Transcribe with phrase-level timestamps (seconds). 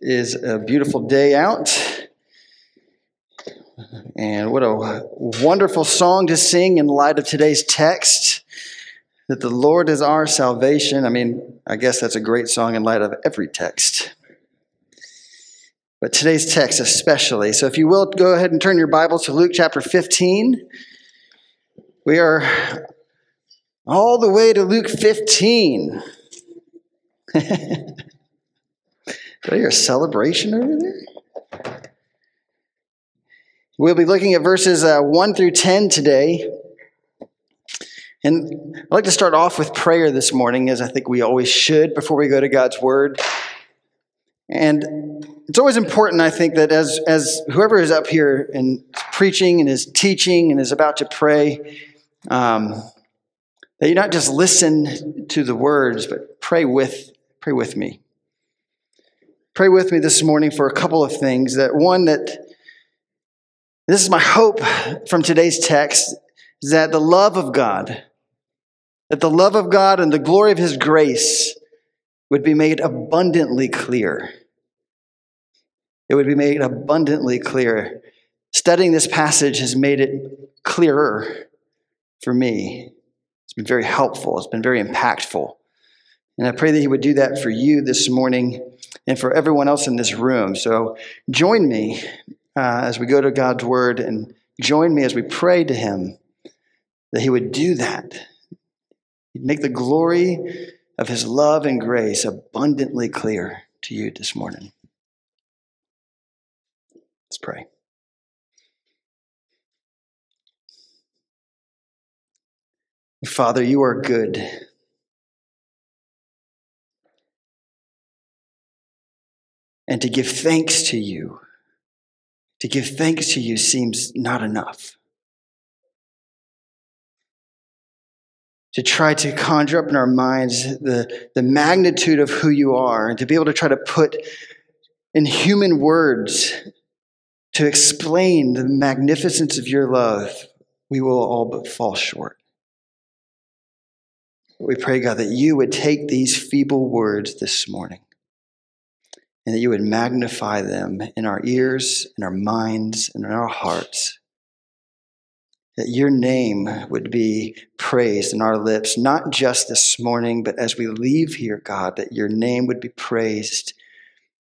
[0.00, 2.08] is a beautiful day out.
[4.16, 8.44] And what a wonderful song to sing in light of today's text
[9.28, 11.04] that the Lord is our salvation.
[11.04, 14.14] I mean, I guess that's a great song in light of every text.
[16.00, 17.52] But today's text, especially.
[17.52, 20.66] So, if you will, go ahead and turn your Bible to Luke chapter 15.
[22.06, 22.42] We are
[23.86, 26.02] all the way to Luke 15.
[29.42, 31.90] Did I hear a celebration over there?
[33.78, 36.46] We'll be looking at verses uh, 1 through 10 today.
[38.22, 41.48] And I'd like to start off with prayer this morning, as I think we always
[41.48, 43.18] should before we go to God's Word.
[44.50, 49.60] And it's always important, I think, that as, as whoever is up here and preaching
[49.60, 51.78] and is teaching and is about to pray,
[52.28, 52.74] um,
[53.78, 57.10] that you not just listen to the words, but pray with,
[57.40, 58.02] pray with me
[59.54, 61.56] pray with me this morning for a couple of things.
[61.56, 62.26] That one, that
[63.88, 64.60] this is my hope
[65.08, 66.14] from today's text,
[66.62, 68.04] is that the love of God,
[69.08, 71.56] that the love of God and the glory of His grace
[72.30, 74.30] would be made abundantly clear.
[76.08, 78.02] It would be made abundantly clear.
[78.52, 81.46] Studying this passage has made it clearer
[82.22, 82.90] for me.
[83.44, 85.54] It's been very helpful, it's been very impactful.
[86.38, 88.62] And I pray that He would do that for you this morning
[89.06, 90.54] and for everyone else in this room.
[90.54, 90.96] So
[91.30, 92.02] join me
[92.56, 96.18] uh, as we go to God's Word and join me as we pray to Him
[97.12, 98.26] that He would do that.
[99.32, 104.72] He'd make the glory of His love and grace abundantly clear to you this morning.
[107.30, 107.66] Let's pray.
[113.26, 114.42] Father, you are good.
[119.90, 121.40] And to give thanks to you,
[122.60, 124.96] to give thanks to you seems not enough.
[128.74, 133.08] To try to conjure up in our minds the, the magnitude of who you are,
[133.08, 134.16] and to be able to try to put
[135.12, 136.54] in human words
[137.54, 140.30] to explain the magnificence of your love,
[140.88, 142.36] we will all but fall short.
[144.60, 148.00] We pray, God, that you would take these feeble words this morning
[149.50, 153.48] and that you would magnify them in our ears, in our minds, and in our
[153.48, 154.16] hearts.
[155.76, 160.78] That your name would be praised in our lips, not just this morning, but as
[160.78, 163.72] we leave here, God, that your name would be praised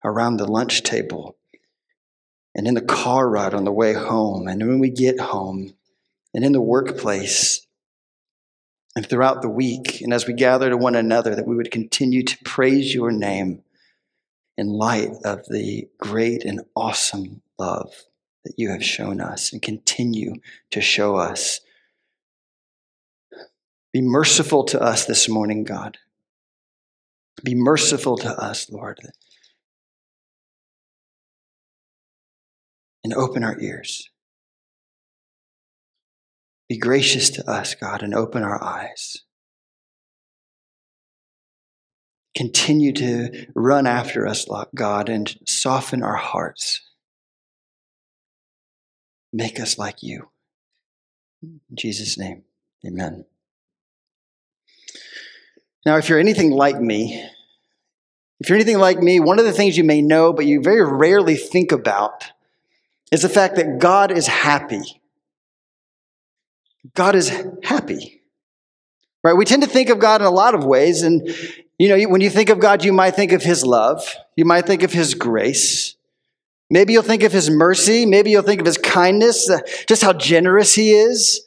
[0.04, 1.38] around the lunch table
[2.54, 5.74] and in the car ride on the way home, and when we get home,
[6.36, 7.66] and in the workplace,
[8.96, 12.22] and throughout the week, and as we gather to one another, that we would continue
[12.22, 13.64] to praise your name
[14.58, 17.92] in light of the great and awesome love
[18.46, 20.36] that you have shown us and continue
[20.72, 21.62] to show us.
[23.92, 25.98] Be merciful to us this morning, God.
[27.44, 29.00] Be merciful to us, Lord.
[33.04, 34.10] And open our ears.
[36.70, 39.18] Be gracious to us, God, and open our eyes.
[42.36, 46.82] Continue to run after us, God, and soften our hearts.
[49.32, 50.30] Make us like you.
[51.42, 52.44] In Jesus' name,
[52.86, 53.26] amen.
[55.86, 57.24] Now, if you're anything like me,
[58.40, 60.84] if you're anything like me, one of the things you may know, but you very
[60.84, 62.26] rarely think about,
[63.12, 65.02] is the fact that God is happy.
[66.96, 67.32] God is
[67.64, 68.22] happy.
[69.24, 69.38] Right?
[69.38, 71.34] We tend to think of God in a lot of ways, and
[71.80, 74.66] you know, when you think of God, you might think of His love, you might
[74.66, 75.96] think of His grace.
[76.70, 78.06] Maybe you'll think of His mercy.
[78.06, 81.46] Maybe you'll think of His kindness, uh, just how generous He is.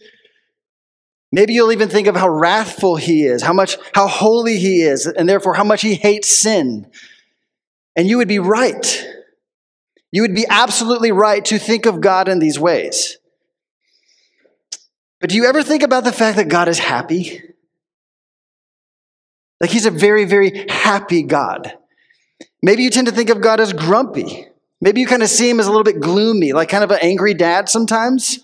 [1.33, 5.07] Maybe you'll even think of how wrathful He is, how much, how holy He is,
[5.07, 6.91] and therefore how much He hates sin.
[7.97, 9.05] And you would be right.
[10.13, 13.19] You would be absolutely right to think of God in these ways.
[15.21, 17.43] But do you ever think about the fact that God is happy?
[19.61, 21.75] Like he's a very, very happy God.
[22.63, 24.47] Maybe you tend to think of God as grumpy.
[24.81, 26.99] Maybe you kind of see him as a little bit gloomy, like kind of an
[27.01, 28.39] angry dad sometimes.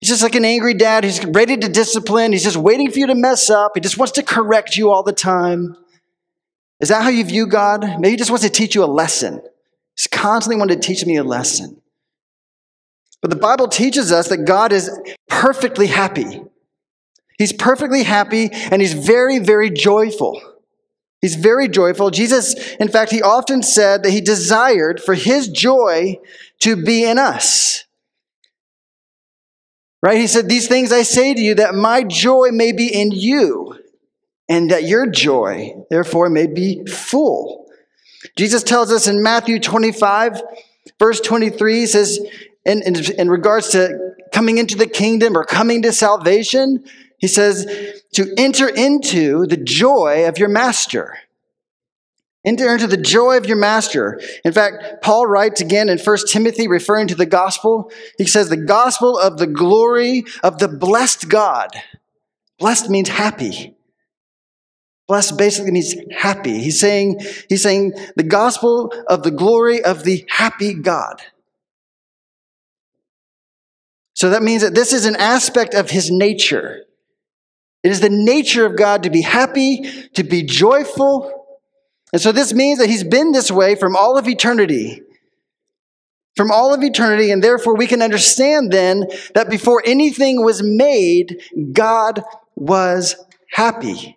[0.00, 1.04] He's just like an angry dad.
[1.04, 2.32] He's ready to discipline.
[2.32, 3.72] He's just waiting for you to mess up.
[3.74, 5.76] He just wants to correct you all the time.
[6.80, 7.82] Is that how you view God?
[8.00, 9.42] Maybe he just wants to teach you a lesson.
[9.96, 11.80] He's constantly wanting to teach me a lesson.
[13.20, 14.90] But the Bible teaches us that God is
[15.28, 16.42] perfectly happy.
[17.40, 20.42] He's perfectly happy and he's very, very joyful.
[21.22, 22.10] He's very joyful.
[22.10, 26.18] Jesus, in fact, he often said that he desired for his joy
[26.58, 27.86] to be in us.
[30.02, 30.18] Right?
[30.18, 33.74] He said, These things I say to you that my joy may be in you,
[34.46, 37.70] and that your joy, therefore, may be full.
[38.36, 40.42] Jesus tells us in Matthew 25,
[40.98, 42.18] verse 23, he says,
[42.66, 46.84] in, in, in regards to coming into the kingdom or coming to salvation,
[47.20, 47.66] he says,
[48.14, 51.18] to enter into the joy of your master.
[52.44, 54.18] Enter into the joy of your master.
[54.42, 58.56] In fact, Paul writes again in 1 Timothy, referring to the gospel, he says, the
[58.56, 61.68] gospel of the glory of the blessed God.
[62.58, 63.76] Blessed means happy.
[65.06, 66.60] Blessed basically means happy.
[66.60, 67.20] He's saying,
[67.50, 71.20] he's saying the gospel of the glory of the happy God.
[74.14, 76.84] So that means that this is an aspect of his nature.
[77.82, 81.46] It is the nature of God to be happy, to be joyful.
[82.12, 85.02] And so this means that he's been this way from all of eternity.
[86.36, 91.42] From all of eternity, and therefore we can understand then that before anything was made,
[91.72, 92.22] God
[92.54, 93.16] was
[93.50, 94.16] happy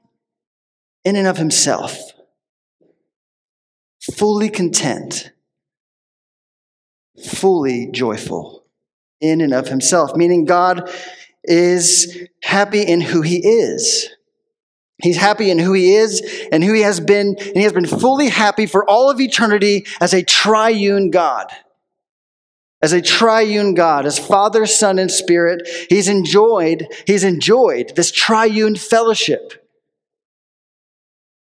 [1.04, 1.98] in and of himself,
[4.14, 5.32] fully content,
[7.26, 8.64] fully joyful
[9.20, 10.90] in and of himself, meaning God
[11.44, 14.10] is happy in who he is.
[15.02, 17.86] He's happy in who he is and who he has been, and he has been
[17.86, 21.48] fully happy for all of eternity as a triune God.
[22.82, 28.76] As a triune God, as Father, Son, and Spirit, he's enjoyed, he's enjoyed this triune
[28.76, 29.66] fellowship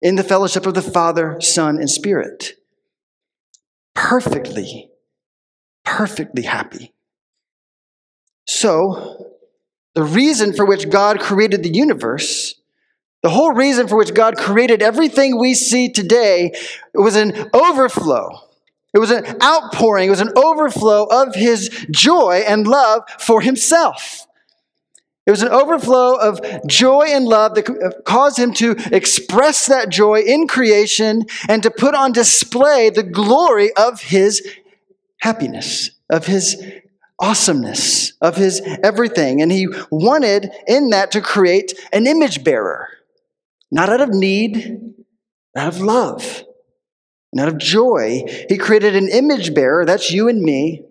[0.02, 2.54] in the fellowship of the Father, Son, and Spirit.
[3.94, 4.90] Perfectly,
[5.84, 6.94] perfectly happy.
[8.46, 9.30] So,
[9.94, 12.54] the reason for which God created the universe,
[13.22, 16.52] the whole reason for which God created everything we see today,
[16.94, 18.40] was an overflow.
[18.92, 24.26] It was an outpouring, it was an overflow of his joy and love for himself.
[25.26, 29.88] It was an overflow of joy and love that uh, caused him to express that
[29.88, 34.42] joy in creation and to put on display the glory of his
[35.20, 36.60] happiness, of his
[37.20, 39.42] awesomeness of his everything.
[39.42, 42.88] And he wanted in that to create an image bearer,
[43.70, 44.94] not out of need,
[45.56, 46.44] out of love,
[47.32, 48.22] and out of joy.
[48.48, 50.84] He created an image bearer, that's you and me,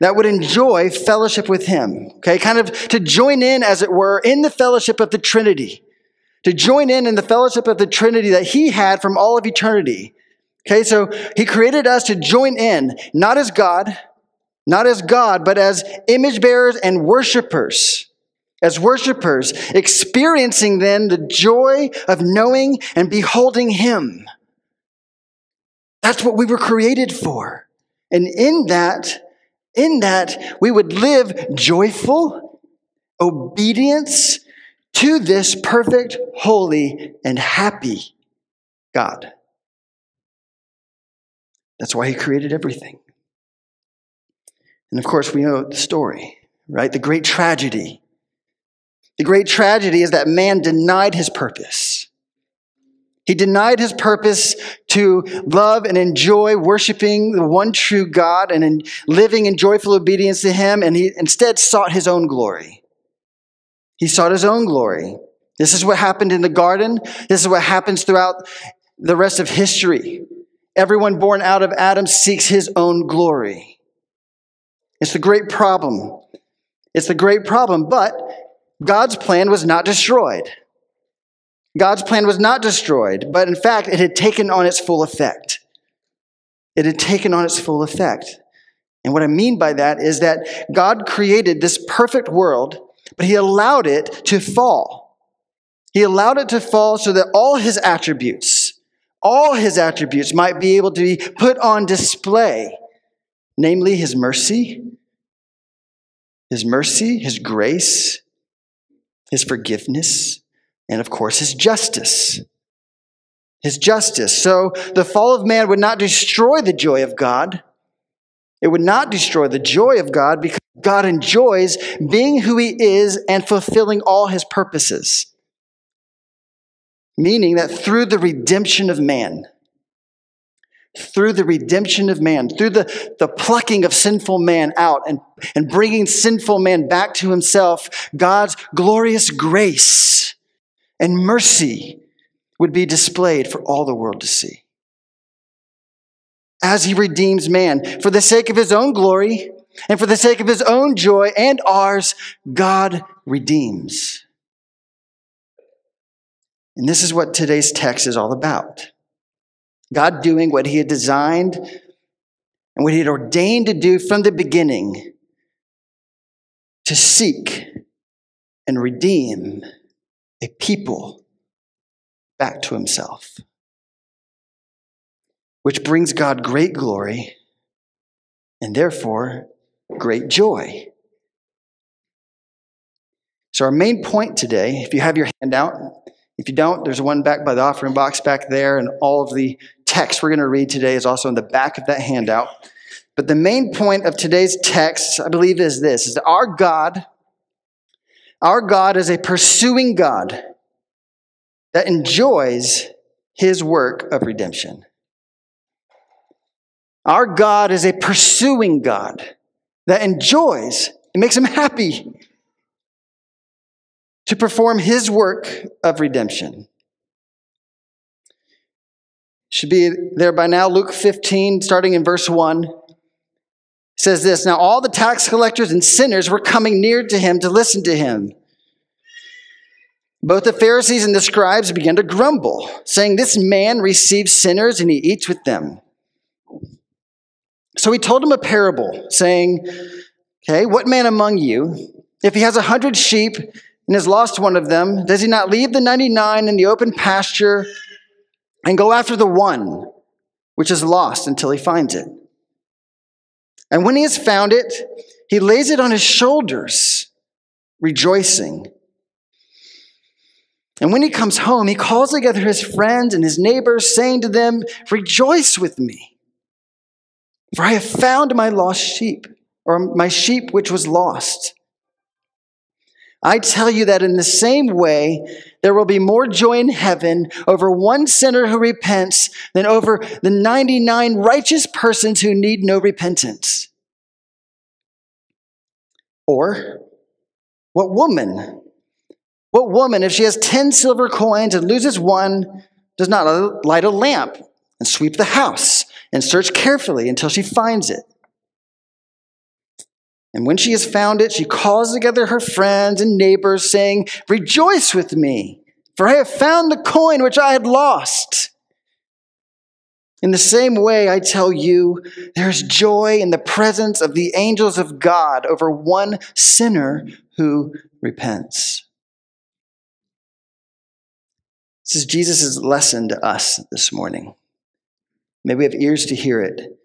[0.00, 2.10] that would enjoy fellowship with him.
[2.16, 5.84] Okay, kind of to join in, as it were, in the fellowship of the Trinity.
[6.44, 9.46] To join in in the fellowship of the Trinity that he had from all of
[9.46, 10.14] eternity.
[10.66, 13.96] Okay, so he created us to join in, not as God,
[14.66, 18.06] not as God, but as image bearers and worshipers.
[18.62, 24.26] As worshipers, experiencing then the joy of knowing and beholding Him.
[26.02, 27.66] That's what we were created for.
[28.10, 29.30] And in that,
[29.74, 32.60] in that, we would live joyful
[33.20, 34.40] obedience
[34.94, 38.14] to this perfect, holy, and happy
[38.94, 39.32] God.
[41.78, 42.98] That's why He created everything.
[44.90, 46.38] And of course, we know the story,
[46.68, 46.90] right?
[46.90, 48.02] The great tragedy.
[49.18, 52.08] The great tragedy is that man denied his purpose.
[53.26, 54.56] He denied his purpose
[54.88, 60.40] to love and enjoy worshiping the one true God and in living in joyful obedience
[60.40, 62.82] to him, and he instead sought his own glory.
[63.98, 65.16] He sought his own glory.
[65.58, 66.98] This is what happened in the garden.
[67.28, 68.48] This is what happens throughout
[68.98, 70.26] the rest of history.
[70.74, 73.69] Everyone born out of Adam seeks his own glory.
[75.00, 76.20] It's the great problem.
[76.94, 78.12] It's the great problem, but
[78.82, 80.48] God's plan was not destroyed.
[81.78, 85.60] God's plan was not destroyed, but in fact, it had taken on its full effect.
[86.74, 88.40] It had taken on its full effect.
[89.04, 92.78] And what I mean by that is that God created this perfect world,
[93.16, 95.16] but He allowed it to fall.
[95.92, 98.74] He allowed it to fall so that all His attributes,
[99.22, 102.76] all His attributes might be able to be put on display
[103.60, 104.82] namely his mercy,
[106.48, 108.22] his mercy, his grace,
[109.30, 110.40] his forgiveness,
[110.88, 112.40] and of course, his justice.
[113.62, 114.36] His justice.
[114.42, 117.62] So the fall of man would not destroy the joy of God.
[118.62, 123.22] It would not destroy the joy of God because God enjoys being who he is
[123.28, 125.26] and fulfilling all his purposes.
[127.18, 129.44] Meaning that through the redemption of man,
[130.98, 135.20] through the redemption of man, through the, the plucking of sinful man out and,
[135.54, 140.34] and bringing sinful man back to himself, God's glorious grace
[140.98, 142.00] and mercy
[142.58, 144.64] would be displayed for all the world to see.
[146.62, 149.50] As he redeems man for the sake of his own glory
[149.88, 152.14] and for the sake of his own joy and ours,
[152.52, 154.26] God redeems.
[156.76, 158.90] And this is what today's text is all about.
[159.92, 164.32] God doing what he had designed and what he had ordained to do from the
[164.32, 165.12] beginning
[166.84, 167.66] to seek
[168.66, 169.62] and redeem
[170.42, 171.24] a people
[172.38, 173.36] back to himself,
[175.62, 177.36] which brings God great glory
[178.60, 179.46] and therefore
[179.98, 180.86] great joy.
[183.52, 185.74] So, our main point today, if you have your handout,
[186.38, 189.34] if you don't, there's one back by the offering box back there, and all of
[189.34, 189.58] the
[189.90, 192.48] text we're going to read today is also in the back of that handout.
[193.16, 197.04] But the main point of today's text, I believe, is this is that our God,
[198.40, 200.42] our God is a pursuing God
[201.74, 202.86] that enjoys
[203.34, 204.84] his work of redemption.
[207.04, 209.36] Our God is a pursuing God
[209.86, 212.12] that enjoys, it makes him happy
[214.26, 216.68] to perform his work of redemption.
[219.50, 222.66] Should be there by now, Luke 15, starting in verse 1
[224.00, 227.50] says this Now all the tax collectors and sinners were coming near to him to
[227.50, 228.32] listen to him.
[230.22, 234.90] Both the Pharisees and the scribes began to grumble, saying, This man receives sinners and
[234.90, 235.80] he eats with them.
[237.76, 239.66] So he told them a parable, saying,
[240.48, 241.76] Okay, what man among you,
[242.22, 245.50] if he has a hundred sheep and has lost one of them, does he not
[245.50, 247.66] leave the 99 in the open pasture
[248.64, 249.86] and go after the one
[250.54, 252.06] which is lost until he finds it?
[253.70, 254.72] And when he has found it,
[255.28, 257.06] he lays it on his shoulders,
[257.80, 258.66] rejoicing.
[260.80, 264.28] And when he comes home, he calls together his friends and his neighbors, saying to
[264.28, 266.16] them, Rejoice with me,
[267.54, 269.26] for I have found my lost sheep,
[269.64, 271.54] or my sheep which was lost.
[273.22, 275.26] I tell you that in the same way,
[275.62, 280.30] there will be more joy in heaven over one sinner who repents than over the
[280.30, 283.68] 99 righteous persons who need no repentance.
[286.26, 286.80] Or,
[287.72, 288.62] what woman,
[289.50, 292.64] what woman, if she has 10 silver coins and loses one,
[292.96, 294.36] does not light a lamp
[294.78, 298.00] and sweep the house and search carefully until she finds it?
[300.32, 304.94] And when she has found it, she calls together her friends and neighbors, saying, Rejoice
[304.94, 305.62] with me,
[305.96, 308.50] for I have found the coin which I had lost.
[310.22, 312.02] In the same way, I tell you,
[312.36, 317.06] there is joy in the presence of the angels of God over one sinner
[317.36, 318.84] who repents.
[321.84, 324.34] This is Jesus' lesson to us this morning.
[325.44, 326.78] May we have ears to hear it.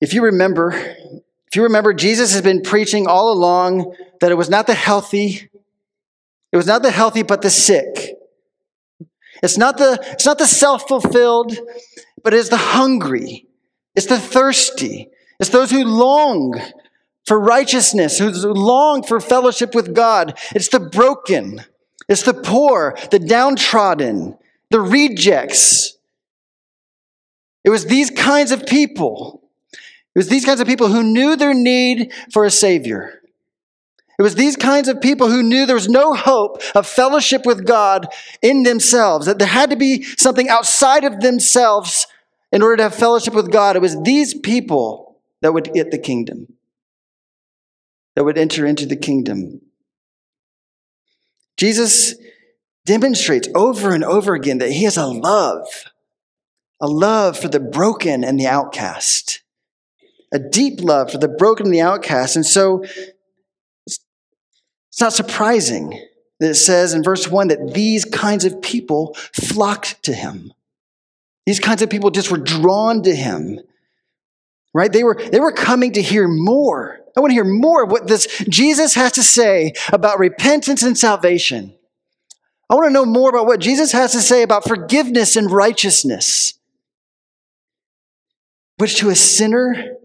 [0.00, 0.96] If you remember,
[1.50, 5.48] if you remember, Jesus has been preaching all along that it was not the healthy,
[6.52, 8.16] it was not the healthy, but the sick.
[9.42, 11.56] It's not the, it's not the self-fulfilled,
[12.22, 13.46] but it's the hungry.
[13.94, 15.08] It's the thirsty.
[15.40, 16.60] It's those who long
[17.26, 20.38] for righteousness, who long for fellowship with God.
[20.54, 21.64] It's the broken.
[22.08, 24.36] It's the poor, the downtrodden,
[24.70, 25.96] the rejects.
[27.64, 29.37] It was these kinds of people
[30.18, 33.22] it was these kinds of people who knew their need for a Savior.
[34.18, 37.64] It was these kinds of people who knew there was no hope of fellowship with
[37.64, 38.08] God
[38.42, 42.08] in themselves, that there had to be something outside of themselves
[42.50, 43.76] in order to have fellowship with God.
[43.76, 46.52] It was these people that would get the kingdom,
[48.16, 49.60] that would enter into the kingdom.
[51.56, 52.16] Jesus
[52.84, 55.68] demonstrates over and over again that he has a love,
[56.80, 59.42] a love for the broken and the outcast
[60.32, 62.36] a deep love for the broken and the outcast.
[62.36, 62.84] And so
[63.86, 65.90] it's not surprising
[66.40, 70.52] that it says in verse 1 that these kinds of people flocked to him.
[71.46, 73.60] These kinds of people just were drawn to him.
[74.74, 74.92] Right?
[74.92, 77.00] They were, they were coming to hear more.
[77.16, 80.96] I want to hear more of what this Jesus has to say about repentance and
[80.96, 81.74] salvation.
[82.70, 86.54] I want to know more about what Jesus has to say about forgiveness and righteousness,
[88.76, 89.96] which to a sinner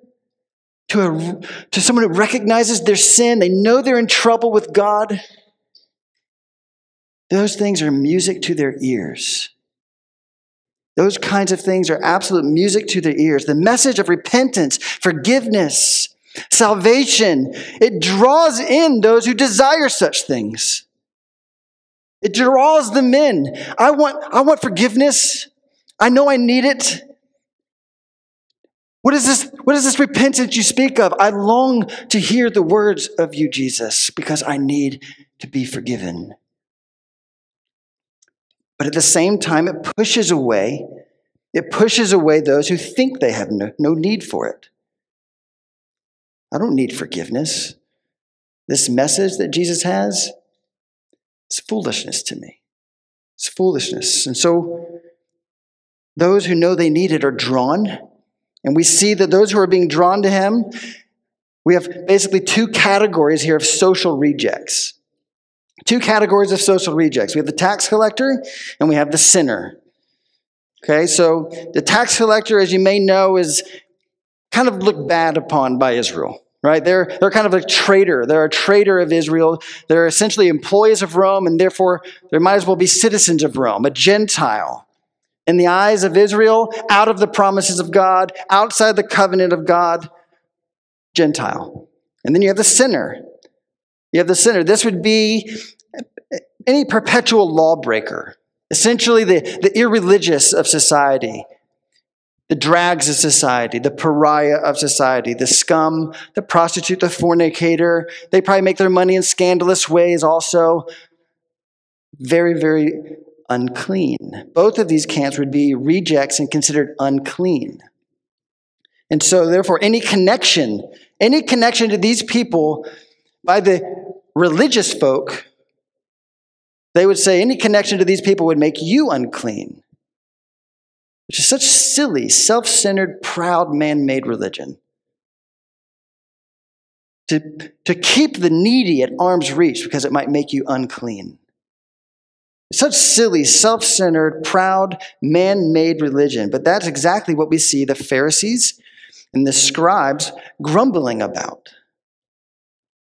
[0.90, 5.22] to, a, to someone who recognizes their sin, they know they're in trouble with God,
[7.30, 9.50] those things are music to their ears.
[10.96, 13.46] Those kinds of things are absolute music to their ears.
[13.46, 16.10] The message of repentance, forgiveness,
[16.52, 20.86] salvation, it draws in those who desire such things.
[22.22, 23.56] It draws them in.
[23.78, 25.48] I want, I want forgiveness.
[26.00, 27.02] I know I need it.
[29.02, 29.52] What is this?
[29.64, 31.14] What is this repentance you speak of?
[31.20, 35.04] I long to hear the words of you, Jesus, because I need
[35.40, 36.36] to be forgiven.
[38.78, 40.86] But at the same time, it pushes away,
[41.54, 44.70] it pushes away those who think they have no, no need for it.
[46.52, 47.76] I don't need forgiveness.
[48.68, 50.32] This message that Jesus has
[51.50, 52.60] is foolishness to me.
[53.36, 54.28] It's foolishness.
[54.28, 55.02] And so
[56.16, 57.98] those who know they need it are drawn.
[58.64, 60.66] And we see that those who are being drawn to him,
[61.66, 64.94] we have basically two categories here of social rejects.
[65.86, 67.36] Two categories of social rejects.
[67.36, 68.44] We have the tax collector
[68.80, 69.80] and we have the sinner.
[70.84, 73.64] Okay, so the tax collector, as you may know, is
[74.52, 76.84] kind of looked bad upon by Israel right?
[76.84, 78.26] They're, they're kind of a traitor.
[78.26, 79.62] They're a traitor of Israel.
[79.90, 82.02] They're essentially employees of Rome, and therefore
[82.32, 84.88] they might as well be citizens of Rome, a Gentile.
[85.46, 89.66] In the eyes of Israel, out of the promises of God, outside the covenant of
[89.66, 90.10] God,
[91.14, 91.90] Gentile.
[92.24, 93.22] And then you have the sinner.
[94.12, 94.64] You have the sinner.
[94.64, 95.54] This would be
[96.66, 98.36] any perpetual lawbreaker,
[98.72, 101.46] essentially the, the irreligious of society
[102.50, 108.08] the drags of society, the pariah of society, the scum, the prostitute, the fornicator.
[108.32, 110.86] They probably make their money in scandalous ways also.
[112.20, 113.18] Very, very
[113.50, 114.52] unclean.
[114.54, 117.80] Both of these camps would be rejects and considered unclean.
[119.10, 122.86] And so, therefore, any connection, any connection to these people
[123.44, 125.48] by the religious folk,
[126.94, 129.84] they would say any connection to these people would make you unclean
[131.28, 134.78] which is such silly, self centered, proud, man made religion.
[137.30, 137.40] To,
[137.86, 141.40] to keep the needy at arm's reach because it might make you unclean.
[142.74, 146.50] Such silly, self centered, proud, man made religion.
[146.50, 148.80] But that's exactly what we see the Pharisees
[149.34, 151.70] and the scribes grumbling about.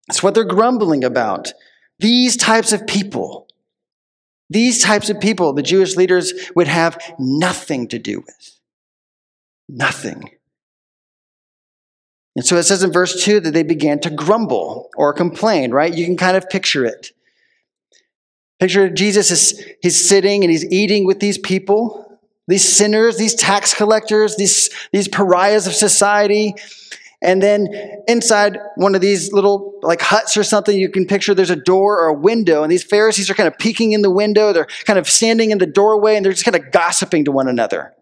[0.08, 1.54] That's what they're grumbling about.
[2.00, 3.48] These types of people
[4.54, 8.60] these types of people, the Jewish leaders would have nothing to do with.
[9.68, 10.30] Nothing.
[12.36, 15.94] And so it says in verse 2 that they began to grumble or complain, right?
[15.94, 17.12] You can kind of picture it.
[18.60, 23.74] Picture Jesus is he's sitting and he's eating with these people, these sinners, these tax
[23.74, 26.56] collectors, these, these pariahs of society.
[27.24, 27.70] And then
[28.08, 31.98] inside one of these little like huts or something, you can picture there's a door
[32.00, 34.52] or a window, and these Pharisees are kind of peeking in the window.
[34.52, 37.48] They're kind of standing in the doorway, and they're just kind of gossiping to one
[37.48, 37.94] another,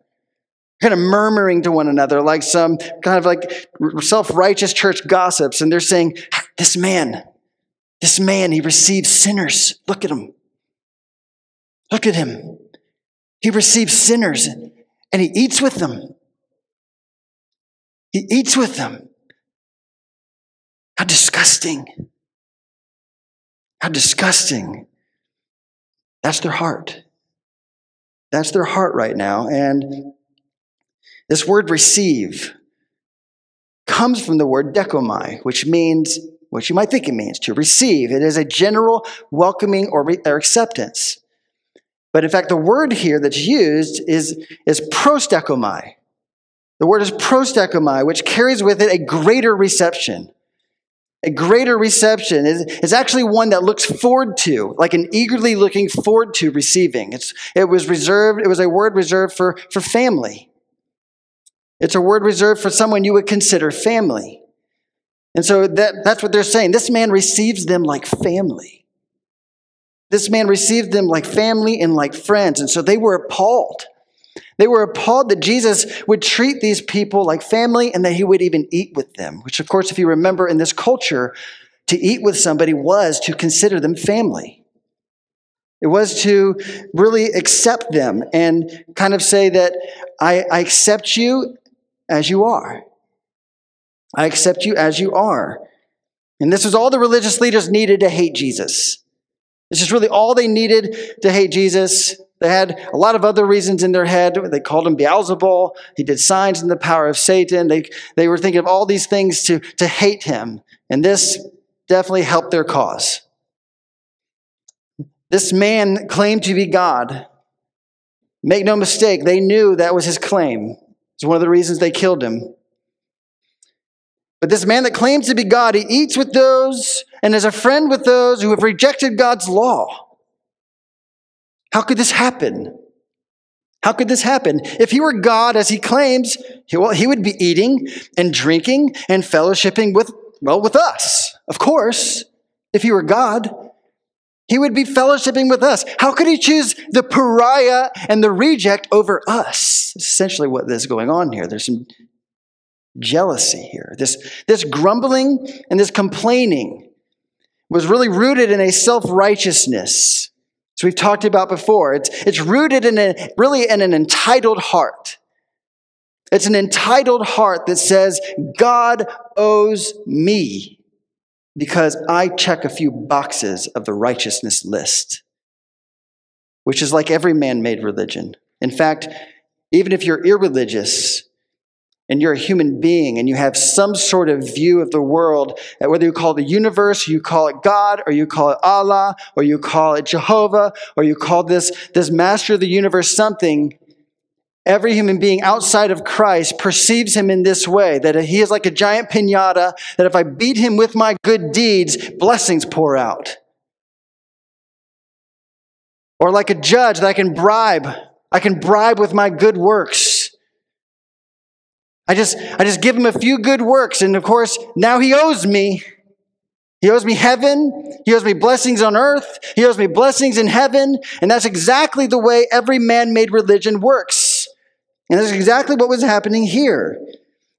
[0.82, 5.62] kind of murmuring to one another, like some kind of like self righteous church gossips.
[5.62, 6.18] And they're saying,
[6.58, 7.24] This man,
[8.02, 9.80] this man, he receives sinners.
[9.88, 10.34] Look at him.
[11.92, 12.58] Look at him.
[13.42, 16.16] He receives sinners, and he eats with them.
[18.12, 19.10] He eats with them.
[20.98, 22.10] How disgusting.
[23.82, 24.88] How disgusting.
[26.24, 27.04] That's their heart.
[28.32, 29.48] That's their heart right now.
[29.48, 30.14] And
[31.28, 32.54] this word receive
[33.88, 38.12] comes from the word dechomai, which means what you might think it means to receive.
[38.12, 41.21] It is a general welcoming or, re- or acceptance.
[42.14, 45.94] But in fact, the word here that's used is, is prosdechomai.
[46.80, 50.32] The word is prosdechomai, which carries with it a greater reception
[51.24, 55.88] a greater reception is, is actually one that looks forward to, like an eagerly looking
[55.88, 57.14] forward to receiving.
[57.14, 60.50] It's, it was reserved, it was a word reserved for, for family.
[61.80, 64.42] It's a word reserved for someone you would consider family.
[65.36, 66.72] And so that, that's what they're saying.
[66.72, 68.81] This man receives them like family.
[70.12, 72.60] This man received them like family and like friends.
[72.60, 73.86] And so they were appalled.
[74.58, 78.42] They were appalled that Jesus would treat these people like family and that he would
[78.42, 81.34] even eat with them, which, of course, if you remember in this culture,
[81.88, 84.64] to eat with somebody was to consider them family.
[85.82, 86.56] It was to
[86.94, 89.74] really accept them and kind of say that
[90.20, 91.58] I, I accept you
[92.08, 92.84] as you are.
[94.16, 95.60] I accept you as you are.
[96.40, 99.01] And this was all the religious leaders needed to hate Jesus.
[99.72, 102.20] This is really all they needed to hate Jesus.
[102.42, 104.38] They had a lot of other reasons in their head.
[104.52, 105.72] They called him Beelzebul.
[105.96, 107.70] He did signs in the power of Satan.
[107.70, 107.86] They,
[108.18, 110.62] they were thinking of all these things to, to hate him.
[110.90, 111.40] And this
[111.88, 113.22] definitely helped their cause.
[115.30, 117.28] This man claimed to be God.
[118.44, 120.76] Make no mistake, they knew that was his claim.
[121.16, 122.56] It's one of the reasons they killed him.
[124.42, 127.52] But this man that claims to be God, he eats with those and as a
[127.52, 130.18] friend with those who have rejected God's law.
[131.74, 132.78] How could this happen?
[133.84, 134.62] How could this happen?
[134.64, 138.96] If he were God, as he claims, he, well, he would be eating and drinking
[139.10, 141.36] and fellowshipping with, well, with us.
[141.48, 142.24] Of course,
[142.74, 143.50] if he were God,
[144.48, 145.86] he would be fellowshipping with us.
[145.98, 149.94] How could he choose the pariah and the reject over us?
[149.96, 151.48] Essentially, what is going on here.
[151.48, 151.88] There's some
[153.00, 153.96] jealousy here.
[153.98, 156.91] This, this grumbling and this complaining
[157.72, 160.30] was really rooted in a self righteousness.
[160.76, 161.94] So we've talked about before.
[161.94, 165.18] It's, it's rooted in a, really in an entitled heart.
[166.32, 168.20] It's an entitled heart that says,
[168.58, 169.08] God
[169.38, 170.80] owes me
[171.58, 175.24] because I check a few boxes of the righteousness list,
[176.66, 178.36] which is like every man made religion.
[178.60, 179.08] In fact,
[179.72, 181.24] even if you're irreligious,
[182.12, 185.58] and you're a human being and you have some sort of view of the world,
[185.82, 189.16] uh, whether you call the universe, you call it God, or you call it Allah,
[189.38, 193.80] or you call it Jehovah, or you call this, this master of the universe something,
[194.66, 198.66] every human being outside of Christ perceives him in this way that he is like
[198.66, 203.38] a giant pinata, that if I beat him with my good deeds, blessings pour out.
[206.20, 207.88] Or like a judge that I can bribe.
[208.34, 210.11] I can bribe with my good works.
[212.12, 214.02] I just, I just give him a few good works.
[214.02, 215.82] And of course, now he owes me.
[216.82, 218.02] He owes me heaven.
[218.04, 219.40] He owes me blessings on earth.
[219.56, 220.98] He owes me blessings in heaven.
[221.22, 224.50] And that's exactly the way every man made religion works.
[225.10, 227.00] And that's exactly what was happening here.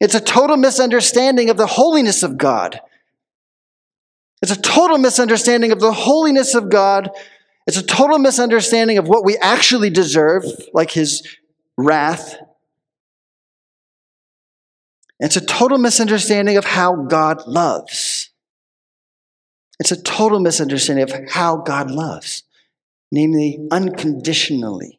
[0.00, 2.78] It's a total misunderstanding of the holiness of God.
[4.42, 7.08] It's a total misunderstanding of the holiness of God.
[7.66, 11.26] It's a total misunderstanding of what we actually deserve, like his
[11.78, 12.36] wrath
[15.22, 18.30] it's a total misunderstanding of how God loves.
[19.78, 22.42] It's a total misunderstanding of how God loves,
[23.12, 24.98] namely unconditionally.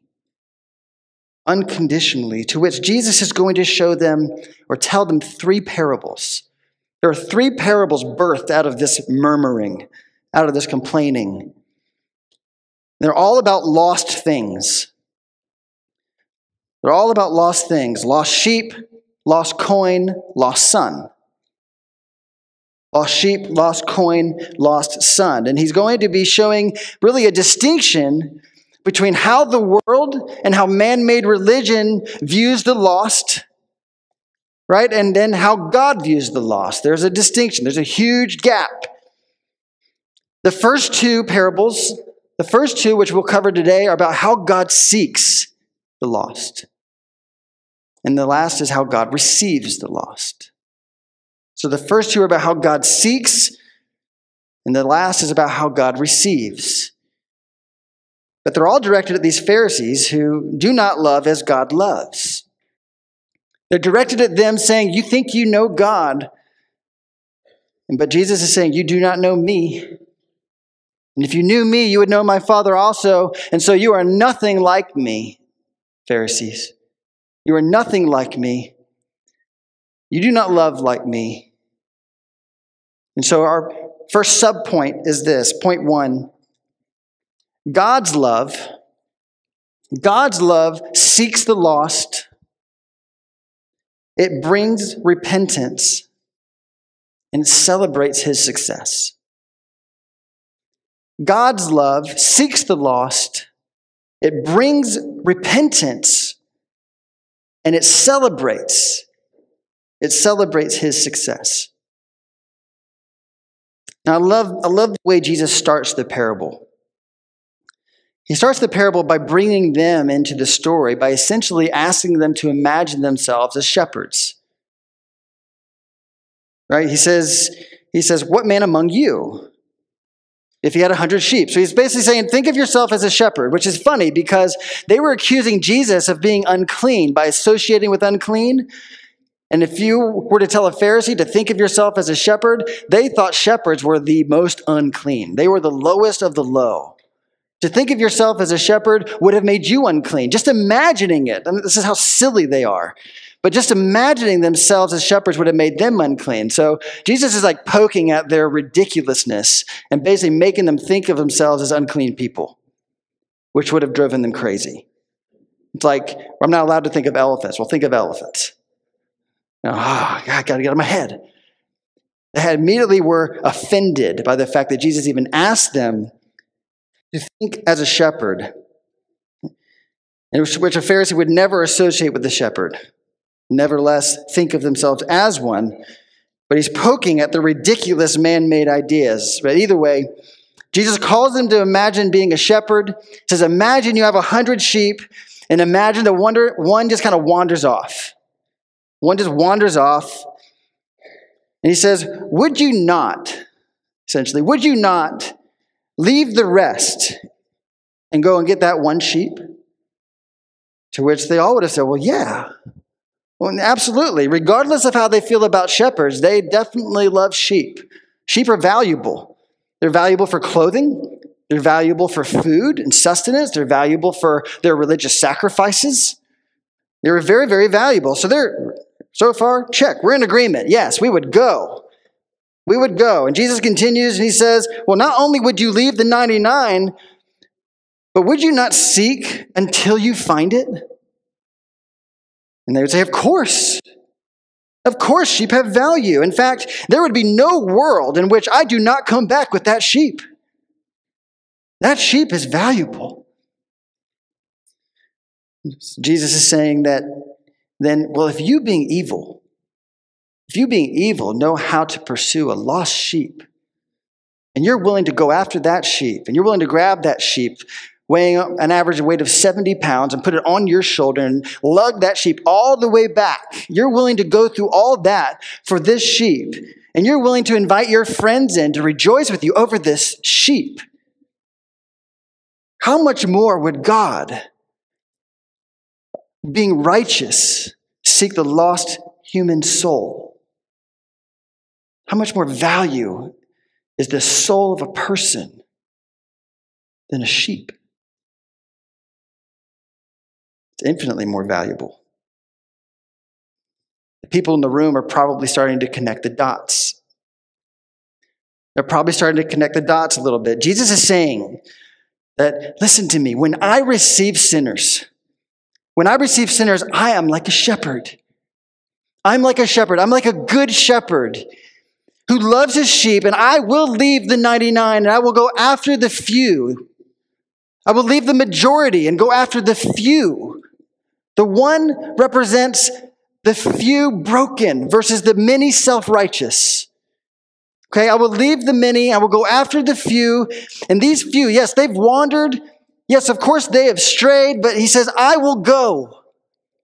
[1.45, 4.29] Unconditionally, to which Jesus is going to show them
[4.69, 6.43] or tell them three parables.
[7.01, 9.89] There are three parables birthed out of this murmuring,
[10.33, 11.53] out of this complaining.
[13.01, 14.93] They're all about lost things.
[16.81, 18.73] They're all about lost things lost sheep,
[19.25, 21.09] lost coin, lost son.
[22.93, 25.47] Lost sheep, lost coin, lost son.
[25.47, 28.41] And he's going to be showing really a distinction
[28.85, 33.45] between how the world and how man made religion views the lost,
[34.67, 34.91] right?
[34.91, 36.83] And then how God views the lost.
[36.83, 38.85] There's a distinction, there's a huge gap.
[40.43, 41.99] The first two parables,
[42.37, 45.47] the first two, which we'll cover today, are about how God seeks
[45.99, 46.65] the lost.
[48.03, 50.51] And the last is how God receives the lost.
[51.55, 53.51] So the first two are about how God seeks,
[54.65, 56.91] and the last is about how God receives.
[58.43, 62.43] But they're all directed at these Pharisees who do not love as God loves.
[63.69, 66.29] They're directed at them saying, You think you know God,
[67.97, 69.83] but Jesus is saying, You do not know me.
[71.15, 73.31] And if you knew me, you would know my Father also.
[73.51, 75.39] And so you are nothing like me,
[76.07, 76.73] Pharisees.
[77.45, 78.73] You are nothing like me.
[80.09, 81.53] You do not love like me.
[83.15, 83.71] And so our
[84.11, 86.29] first sub point is this point one
[87.71, 88.55] God's love.
[89.99, 92.27] God's love seeks the lost.
[94.17, 96.07] It brings repentance
[97.31, 99.13] and celebrates his success.
[101.23, 103.47] God's love seeks the lost.
[104.21, 106.32] It brings repentance
[107.65, 109.05] and it celebrates
[110.01, 111.69] it celebrates his success.
[114.05, 116.67] Now i love i love the way jesus starts the parable.
[118.25, 122.49] He starts the parable by bringing them into the story by essentially asking them to
[122.49, 124.35] imagine themselves as shepherds.
[126.69, 126.89] Right?
[126.89, 127.55] He says
[127.91, 129.52] he says what man among you
[130.63, 131.49] if he had 100 sheep.
[131.49, 134.99] So he's basically saying, think of yourself as a shepherd, which is funny because they
[134.99, 138.69] were accusing Jesus of being unclean by associating with unclean.
[139.51, 142.63] And if you were to tell a Pharisee to think of yourself as a shepherd,
[142.89, 145.35] they thought shepherds were the most unclean.
[145.35, 146.95] They were the lowest of the low.
[147.61, 150.31] To think of yourself as a shepherd would have made you unclean.
[150.31, 151.43] Just imagining it.
[151.45, 152.95] I mean, this is how silly they are.
[153.43, 156.49] But just imagining themselves as shepherds would have made them unclean.
[156.49, 161.61] So Jesus is like poking at their ridiculousness and basically making them think of themselves
[161.61, 162.57] as unclean people,
[163.51, 164.87] which would have driven them crazy.
[165.73, 167.59] It's like, I'm not allowed to think of elephants.
[167.59, 168.53] Well, think of elephants.
[169.65, 171.19] oh, I got to get out of my head.
[172.33, 176.11] They had immediately were offended by the fact that Jesus even asked them
[177.13, 178.53] to think as a shepherd
[180.31, 182.75] which a Pharisee would never associate with the shepherd,
[183.55, 185.83] nevertheless think of themselves as one.
[186.49, 189.39] But he's poking at the ridiculous man made ideas.
[189.41, 190.07] But either way,
[190.71, 192.95] Jesus calls them to imagine being a shepherd.
[193.09, 195.01] He says, Imagine you have a hundred sheep,
[195.49, 198.13] and imagine the wonder, one just kind of wanders off.
[198.99, 200.25] One just wanders off.
[201.63, 203.45] And he says, Would you not,
[204.07, 205.39] essentially, would you not
[205.97, 207.13] leave the rest
[208.11, 209.37] and go and get that one sheep?
[210.93, 212.49] To which they all would have said, Well, yeah.
[213.39, 214.27] Well, absolutely.
[214.27, 217.79] Regardless of how they feel about shepherds, they definitely love sheep.
[218.25, 219.37] Sheep are valuable.
[219.81, 221.19] They're valuable for clothing,
[221.49, 226.21] they're valuable for food and sustenance, they're valuable for their religious sacrifices.
[227.01, 228.15] They're very, very valuable.
[228.15, 228.75] So they're
[229.11, 230.01] so far, check.
[230.01, 230.69] We're in agreement.
[230.69, 231.83] Yes, we would go.
[232.65, 233.27] We would go.
[233.27, 236.93] And Jesus continues and he says, Well, not only would you leave the 99,
[238.13, 240.67] but would you not seek until you find it?
[242.67, 243.79] And they would say, Of course.
[244.85, 246.21] Of course, sheep have value.
[246.21, 249.63] In fact, there would be no world in which I do not come back with
[249.63, 250.21] that sheep.
[251.79, 253.25] That sheep is valuable.
[256.01, 257.03] Jesus is saying that
[257.79, 259.41] then, well, if you being evil,
[260.49, 263.43] if you being evil know how to pursue a lost sheep,
[264.55, 267.57] and you're willing to go after that sheep, and you're willing to grab that sheep
[268.07, 272.01] weighing an average weight of 70 pounds and put it on your shoulder and lug
[272.01, 273.41] that sheep all the way back.
[273.69, 276.53] You're willing to go through all that for this sheep.
[276.95, 280.79] And you're willing to invite your friends in to rejoice with you over this sheep.
[282.81, 284.43] How much more would God,
[286.49, 287.73] being righteous,
[288.05, 288.99] seek the lost
[289.31, 290.41] human soul?
[292.07, 293.33] How much more value
[293.97, 295.61] is the soul of a person
[297.09, 297.71] than a sheep?
[300.73, 302.01] It's infinitely more valuable.
[304.21, 307.01] The people in the room are probably starting to connect the dots.
[308.75, 310.61] They're probably starting to connect the dots a little bit.
[310.61, 311.59] Jesus is saying
[312.37, 315.05] that, listen to me, when I receive sinners,
[315.93, 318.17] when I receive sinners, I am like a shepherd.
[319.23, 319.99] I'm like a shepherd.
[319.99, 321.37] I'm like a good shepherd
[322.27, 325.95] who loves his sheep, and I will leave the 99 and I will go after
[325.97, 326.89] the few.
[327.85, 330.52] I will leave the majority and go after the few.
[331.35, 332.91] The one represents
[333.43, 336.87] the few broken versus the many self righteous.
[337.91, 340.47] Okay, I will leave the many, I will go after the few.
[340.89, 342.59] And these few, yes, they've wandered.
[343.07, 346.23] Yes, of course they have strayed, but he says, I will go.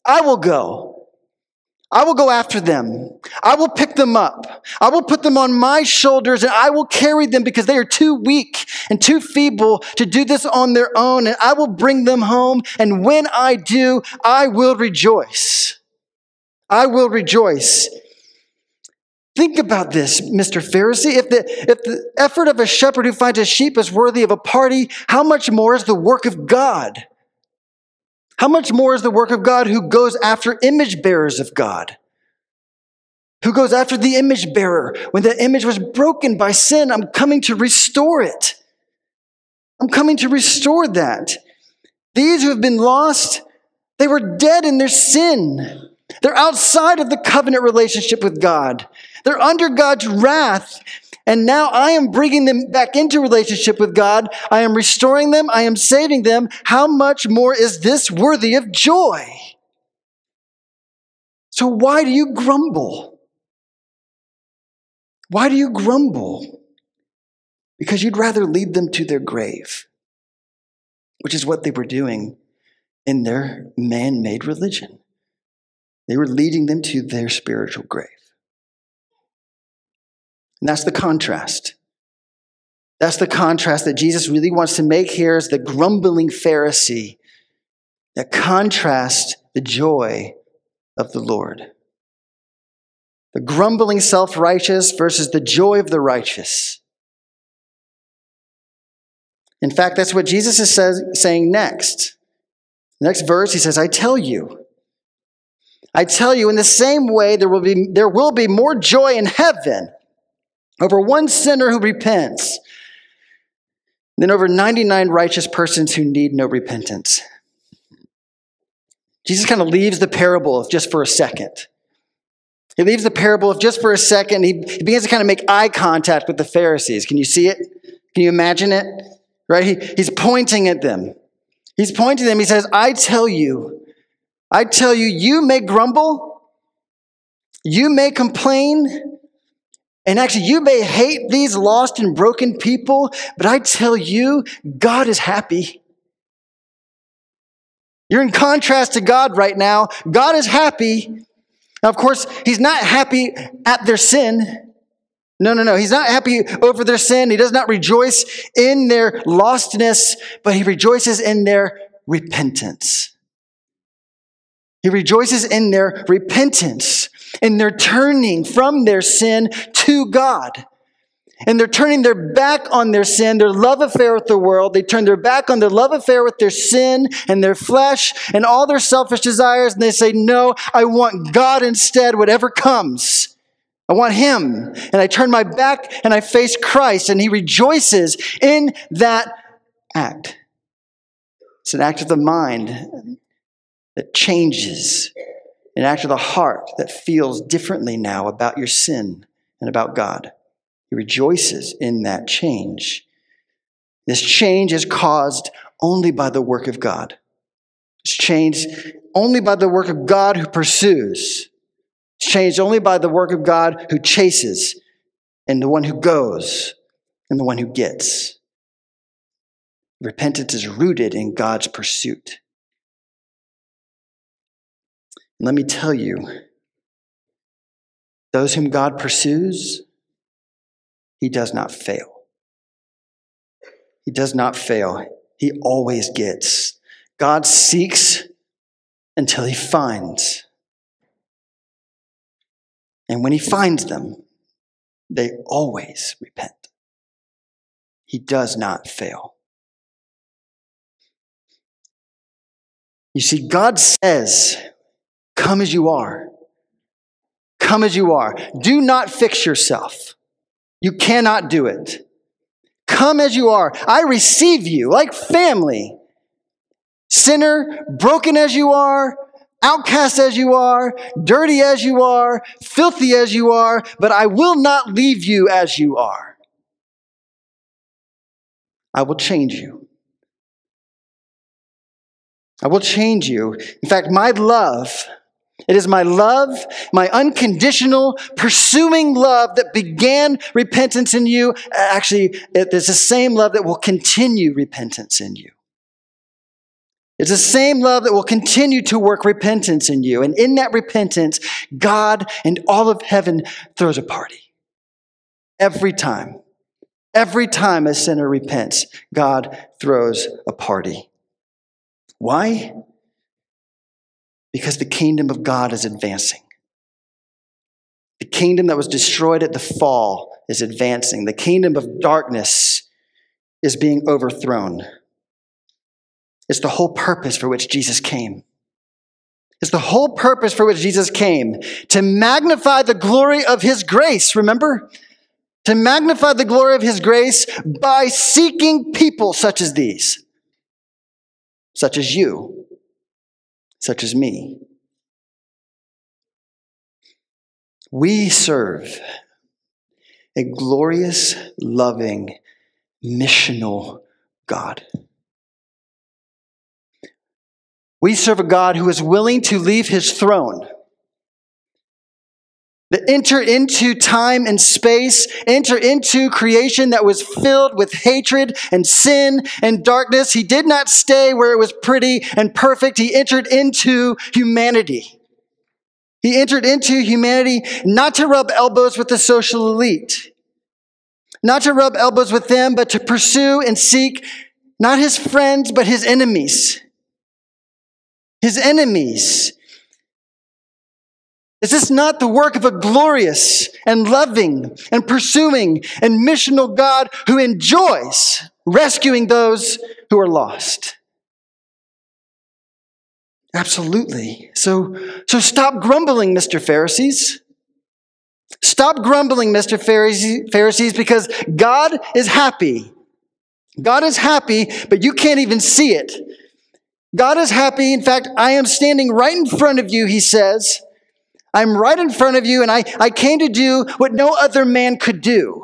[0.06, 0.99] I will go.
[1.92, 3.10] I will go after them.
[3.42, 4.64] I will pick them up.
[4.80, 7.86] I will put them on my shoulders and I will carry them because they are
[7.86, 11.26] too weak and too feeble to do this on their own.
[11.26, 12.62] And I will bring them home.
[12.78, 15.80] And when I do, I will rejoice.
[16.70, 17.90] I will rejoice.
[19.36, 20.62] Think about this, Mr.
[20.62, 21.16] Pharisee.
[21.16, 24.30] If the, if the effort of a shepherd who finds a sheep is worthy of
[24.30, 27.08] a party, how much more is the work of God?
[28.40, 31.98] How much more is the work of God who goes after image bearers of God?
[33.44, 34.96] Who goes after the image bearer?
[35.12, 38.56] When the image was broken by sin, I'm coming to restore it.
[39.82, 41.36] I'm coming to restore that.
[42.16, 43.42] These who have been lost,
[43.98, 45.90] they were dead in their sin.
[46.22, 48.88] They're outside of the covenant relationship with God.
[49.26, 50.80] They're under God's wrath.
[51.30, 54.30] And now I am bringing them back into relationship with God.
[54.50, 55.48] I am restoring them.
[55.52, 56.50] I am saving them.
[56.64, 59.28] How much more is this worthy of joy?
[61.52, 63.20] So why do you grumble?
[65.30, 66.64] Why do you grumble?
[67.78, 69.86] Because you'd rather lead them to their grave,
[71.22, 72.38] which is what they were doing
[73.06, 74.98] in their man made religion.
[76.08, 78.19] They were leading them to their spiritual grave.
[80.62, 81.76] And that's the contrast.
[83.00, 87.18] That's the contrast that Jesus really wants to make here is the grumbling Pharisee
[88.16, 90.34] that contrast the joy
[90.98, 91.72] of the Lord.
[93.34, 96.82] The grumbling self righteous versus the joy of the righteous.
[99.62, 102.18] In fact, that's what Jesus is says, saying next.
[103.00, 104.66] Next verse, he says, I tell you,
[105.94, 109.14] I tell you, in the same way, there will be, there will be more joy
[109.14, 109.90] in heaven
[110.82, 112.60] over one sinner who repents
[114.18, 117.22] than over 99 righteous persons who need no repentance.
[119.26, 121.68] Jesus kind of leaves the parable just for a second.
[122.76, 124.44] He leaves the parable of just for a second.
[124.44, 127.06] He, he begins to kind of make eye contact with the Pharisees.
[127.06, 127.58] Can you see it?
[128.14, 128.86] Can you imagine it?
[129.48, 129.64] Right?
[129.64, 131.14] He, he's pointing at them.
[131.76, 132.40] He's pointing at them.
[132.40, 133.86] He says, I tell you,
[134.52, 136.42] I tell you, you may grumble,
[137.64, 139.19] you may complain,
[140.10, 144.44] and actually, you may hate these lost and broken people, but I tell you,
[144.80, 145.84] God is happy.
[148.10, 149.90] You're in contrast to God right now.
[150.10, 151.26] God is happy.
[151.84, 153.36] Now, of course, He's not happy
[153.68, 154.74] at their sin.
[155.40, 155.76] No, no, no.
[155.76, 157.30] He's not happy over their sin.
[157.30, 163.16] He does not rejoice in their lostness, but He rejoices in their repentance.
[164.82, 167.10] He rejoices in their repentance,
[167.42, 170.66] in their turning from their sin to God.
[171.48, 174.74] And they're turning their back on their sin, their love affair with the world.
[174.74, 178.46] They turn their back on their love affair with their sin and their flesh and
[178.46, 179.74] all their selfish desires.
[179.74, 183.38] And they say, No, I want God instead, whatever comes.
[183.88, 184.74] I want Him.
[184.92, 187.10] And I turn my back and I face Christ.
[187.10, 189.32] And He rejoices in that
[189.96, 190.38] act.
[191.62, 193.18] It's an act of the mind
[193.96, 195.12] that changes,
[195.80, 199.26] an act of the heart that feels differently now about your sin
[199.62, 200.34] and about God.
[200.90, 203.08] He rejoices in that change.
[204.06, 205.50] This change is caused
[205.82, 207.18] only by the work of God.
[208.04, 208.68] It's changed
[209.16, 211.48] only by the work of God who pursues.
[212.20, 214.82] It's changed only by the work of God who chases,
[215.48, 216.74] and the one who goes,
[217.30, 218.38] and the one who gets.
[220.02, 222.42] Repentance is rooted in God's pursuit.
[225.40, 226.28] Let me tell you,
[228.34, 229.82] those whom God pursues,
[231.20, 232.24] he does not fail.
[234.04, 235.06] He does not fail.
[235.38, 236.80] He always gets.
[237.18, 238.24] God seeks
[239.16, 240.46] until he finds.
[243.08, 244.24] And when he finds them,
[245.10, 246.68] they always repent.
[248.06, 249.36] He does not fail.
[253.14, 254.58] You see, God says,
[255.40, 256.28] Come as you are.
[257.62, 258.36] Come as you are.
[258.62, 260.16] Do not fix yourself.
[260.82, 262.06] You cannot do it.
[262.88, 263.72] Come as you are.
[263.88, 265.98] I receive you like family.
[267.10, 269.18] Sinner, broken as you are,
[269.64, 274.62] outcast as you are, dirty as you are, filthy as you are, but I will
[274.62, 276.38] not leave you as you are.
[278.94, 279.88] I will change you.
[282.62, 283.54] I will change you.
[283.82, 285.08] In fact, my love
[285.68, 286.58] it is my love,
[286.94, 291.54] my unconditional, pursuing love that began repentance in you.
[291.76, 295.52] Actually, it's the same love that will continue repentance in you.
[297.20, 300.24] It's the same love that will continue to work repentance in you.
[300.24, 301.40] And in that repentance,
[301.78, 303.44] God and all of heaven
[303.76, 304.40] throws a party.
[305.60, 306.40] Every time.
[307.14, 311.10] Every time a sinner repents, God throws a party.
[312.20, 312.74] Why?
[314.52, 316.42] Because the kingdom of God is advancing.
[318.20, 321.26] The kingdom that was destroyed at the fall is advancing.
[321.26, 322.84] The kingdom of darkness
[323.62, 324.82] is being overthrown.
[326.50, 328.44] It's the whole purpose for which Jesus came.
[329.62, 334.36] It's the whole purpose for which Jesus came to magnify the glory of his grace,
[334.36, 334.90] remember?
[335.66, 337.46] To magnify the glory of his grace
[337.82, 340.24] by seeking people such as these,
[341.76, 342.66] such as you,
[343.80, 344.60] such as me.
[347.92, 349.00] We serve
[350.38, 352.38] a glorious, loving,
[353.04, 354.02] missional
[354.48, 354.86] God.
[358.02, 360.68] We serve a God who is willing to leave his throne
[362.92, 368.86] that enter into time and space, enter into creation that was filled with hatred and
[368.86, 370.34] sin and darkness.
[370.34, 372.98] He did not stay where it was pretty and perfect.
[372.98, 375.20] He entered into humanity.
[376.22, 380.34] He entered into humanity not to rub elbows with the social elite,
[381.44, 384.26] not to rub elbows with them, but to pursue and seek
[384.80, 386.82] not his friends, but his enemies.
[388.42, 389.54] His enemies.
[391.62, 397.10] Is this not the work of a glorious and loving and pursuing and missional God
[397.28, 399.78] who enjoys rescuing those
[400.10, 400.96] who are lost?
[403.54, 404.52] Absolutely.
[404.54, 404.96] So,
[405.28, 406.62] so stop grumbling, Mr.
[406.62, 407.42] Pharisees.
[408.62, 409.82] Stop grumbling, Mr.
[409.82, 412.92] Pharisees, because God is happy.
[413.82, 416.14] God is happy, but you can't even see it.
[417.16, 417.94] God is happy.
[417.94, 420.82] In fact, I am standing right in front of you, he says
[421.54, 424.66] I'm right in front of you, and I, I came to do what no other
[424.66, 425.64] man could do.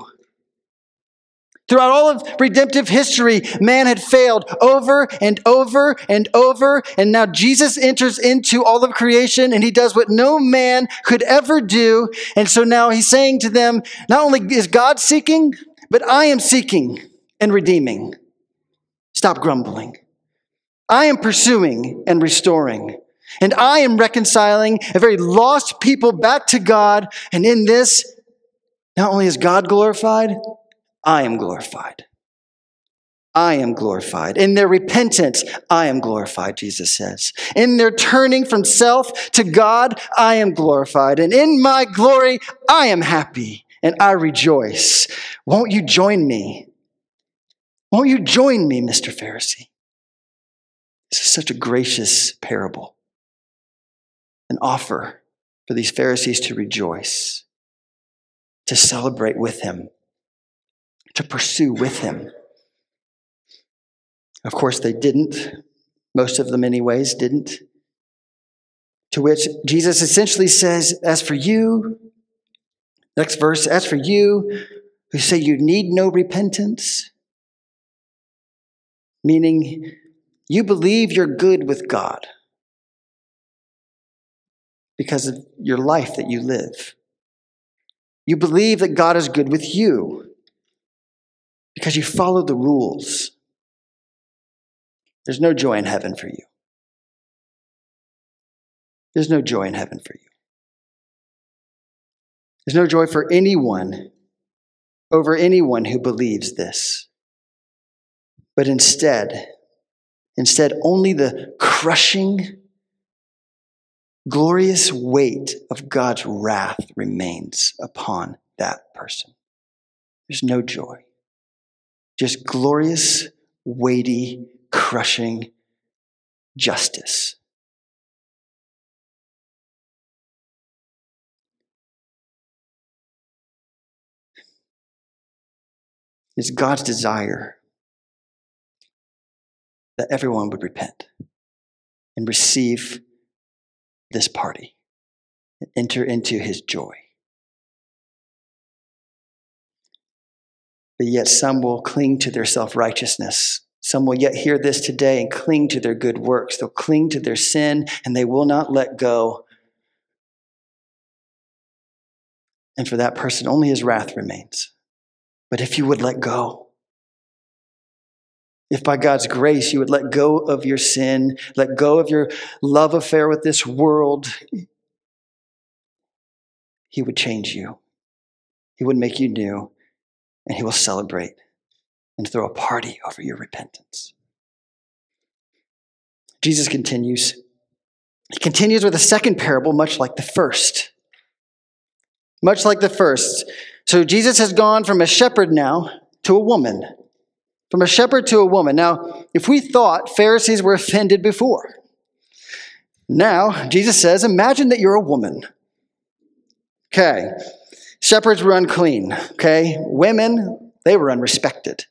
[1.67, 6.83] Throughout all of redemptive history, man had failed over and over and over.
[6.97, 11.23] And now Jesus enters into all of creation and he does what no man could
[11.23, 12.09] ever do.
[12.36, 15.55] And so now he's saying to them, not only is God seeking,
[15.89, 17.01] but I am seeking
[17.39, 18.13] and redeeming.
[19.15, 19.97] Stop grumbling.
[20.88, 22.99] I am pursuing and restoring.
[23.41, 27.07] And I am reconciling a very lost people back to God.
[27.31, 28.19] And in this,
[28.97, 30.36] not only is God glorified,
[31.03, 32.05] I am glorified.
[33.36, 34.38] I am glorified.
[34.38, 37.33] In their repentance, I am glorified, Jesus says.
[37.55, 41.19] In their turning from self to God, I am glorified.
[41.19, 45.07] And in my glory, I am happy and I rejoice.
[45.45, 46.67] Won't you join me?
[47.91, 49.13] Won't you join me, Mr.
[49.13, 49.67] Pharisee?
[51.11, 52.95] This is such a gracious parable,
[54.50, 55.22] an offer
[55.68, 57.43] for these Pharisees to rejoice,
[58.68, 59.89] to celebrate with him
[61.16, 62.30] to pursue with him.
[64.43, 65.50] Of course, they didn't.
[66.14, 67.54] Most of them, anyways, didn't.
[69.12, 72.00] To which Jesus essentially says, As for you,
[73.18, 74.66] next verse, as for you
[75.12, 77.12] who say you need no repentance,
[79.24, 79.93] meaning
[80.48, 82.28] you believe you're good with God
[84.98, 86.96] because of your life that you live.
[88.26, 90.36] You believe that God is good with you
[91.76, 93.32] because you follow the rules.
[95.26, 96.43] There's no joy in heaven for you.
[99.14, 100.30] There's no joy in heaven for you.
[102.66, 104.12] There's no joy for anyone
[105.12, 107.08] over anyone who believes this.
[108.56, 109.48] But instead,
[110.36, 112.58] instead, only the crushing,
[114.28, 119.34] glorious weight of God's wrath remains upon that person.
[120.28, 121.03] There's no joy.
[122.17, 123.28] Just glorious,
[123.65, 125.51] weighty, crushing
[126.57, 127.36] justice.
[136.38, 137.57] It's God's desire
[139.97, 141.07] that everyone would repent
[142.17, 143.01] and receive
[144.12, 144.76] this party
[145.62, 146.93] and enter into his joy.
[150.97, 153.62] But yet some will cling to their self righteousness.
[153.82, 156.58] Some will yet hear this today and cling to their good works.
[156.58, 159.45] They'll cling to their sin and they will not let go.
[162.78, 164.72] And for that person, only his wrath remains.
[165.51, 166.64] But if you would let go,
[168.70, 172.30] if by God's grace you would let go of your sin, let go of your
[172.61, 174.28] love affair with this world,
[176.89, 177.80] He would change you.
[178.76, 179.72] He would make you new
[180.45, 181.36] and he will celebrate
[182.18, 184.13] and throw a party over your repentance.
[186.41, 187.34] Jesus continues.
[188.32, 190.91] He continues with a second parable, much like the first.
[192.43, 193.51] Much like the first.
[193.88, 195.89] So Jesus has gone from a shepherd now
[196.24, 196.84] to a woman.
[197.76, 198.78] From a shepherd to a woman.
[198.78, 201.76] Now, if we thought Pharisees were offended before,
[203.09, 205.41] now Jesus says, imagine that you're a woman.
[206.93, 207.32] Okay,
[207.99, 209.76] Shepherds were unclean, okay?
[209.78, 211.84] Women, they were unrespected.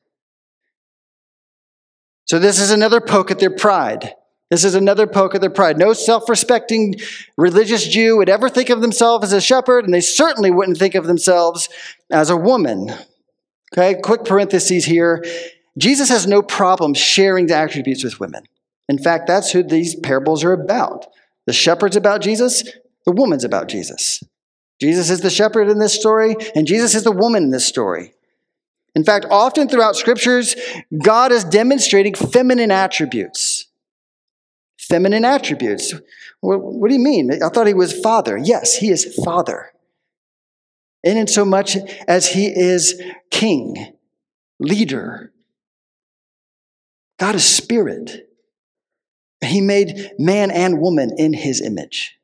[2.24, 4.14] So this is another poke at their pride.
[4.51, 5.76] This is another poke at their pride.
[5.76, 6.95] No self respecting
[7.37, 10.95] religious Jew would ever think of themselves as a shepherd, and they certainly wouldn't think
[10.95, 11.68] of themselves
[12.11, 12.91] as a woman.
[13.76, 15.22] Okay, quick parentheses here.
[15.79, 18.45] Jesus has no problem sharing the attributes with women.
[18.89, 21.07] In fact, that's who these parables are about.
[21.47, 22.62] The shepherd's about Jesus,
[23.05, 24.22] the woman's about Jesus.
[24.81, 28.14] Jesus is the shepherd in this story, and Jesus is the woman in this story.
[28.95, 30.55] In fact, often throughout scriptures,
[31.03, 33.66] God is demonstrating feminine attributes.
[34.79, 35.95] Feminine attributes.
[36.41, 37.43] What, do you mean?
[37.43, 38.37] I thought he was father.
[38.37, 39.72] Yes, he is father.
[41.03, 43.01] And in so much as he is
[43.31, 43.95] king,
[44.59, 45.33] leader.
[47.25, 48.29] God is spirit.
[49.43, 52.18] He made man and woman in his image.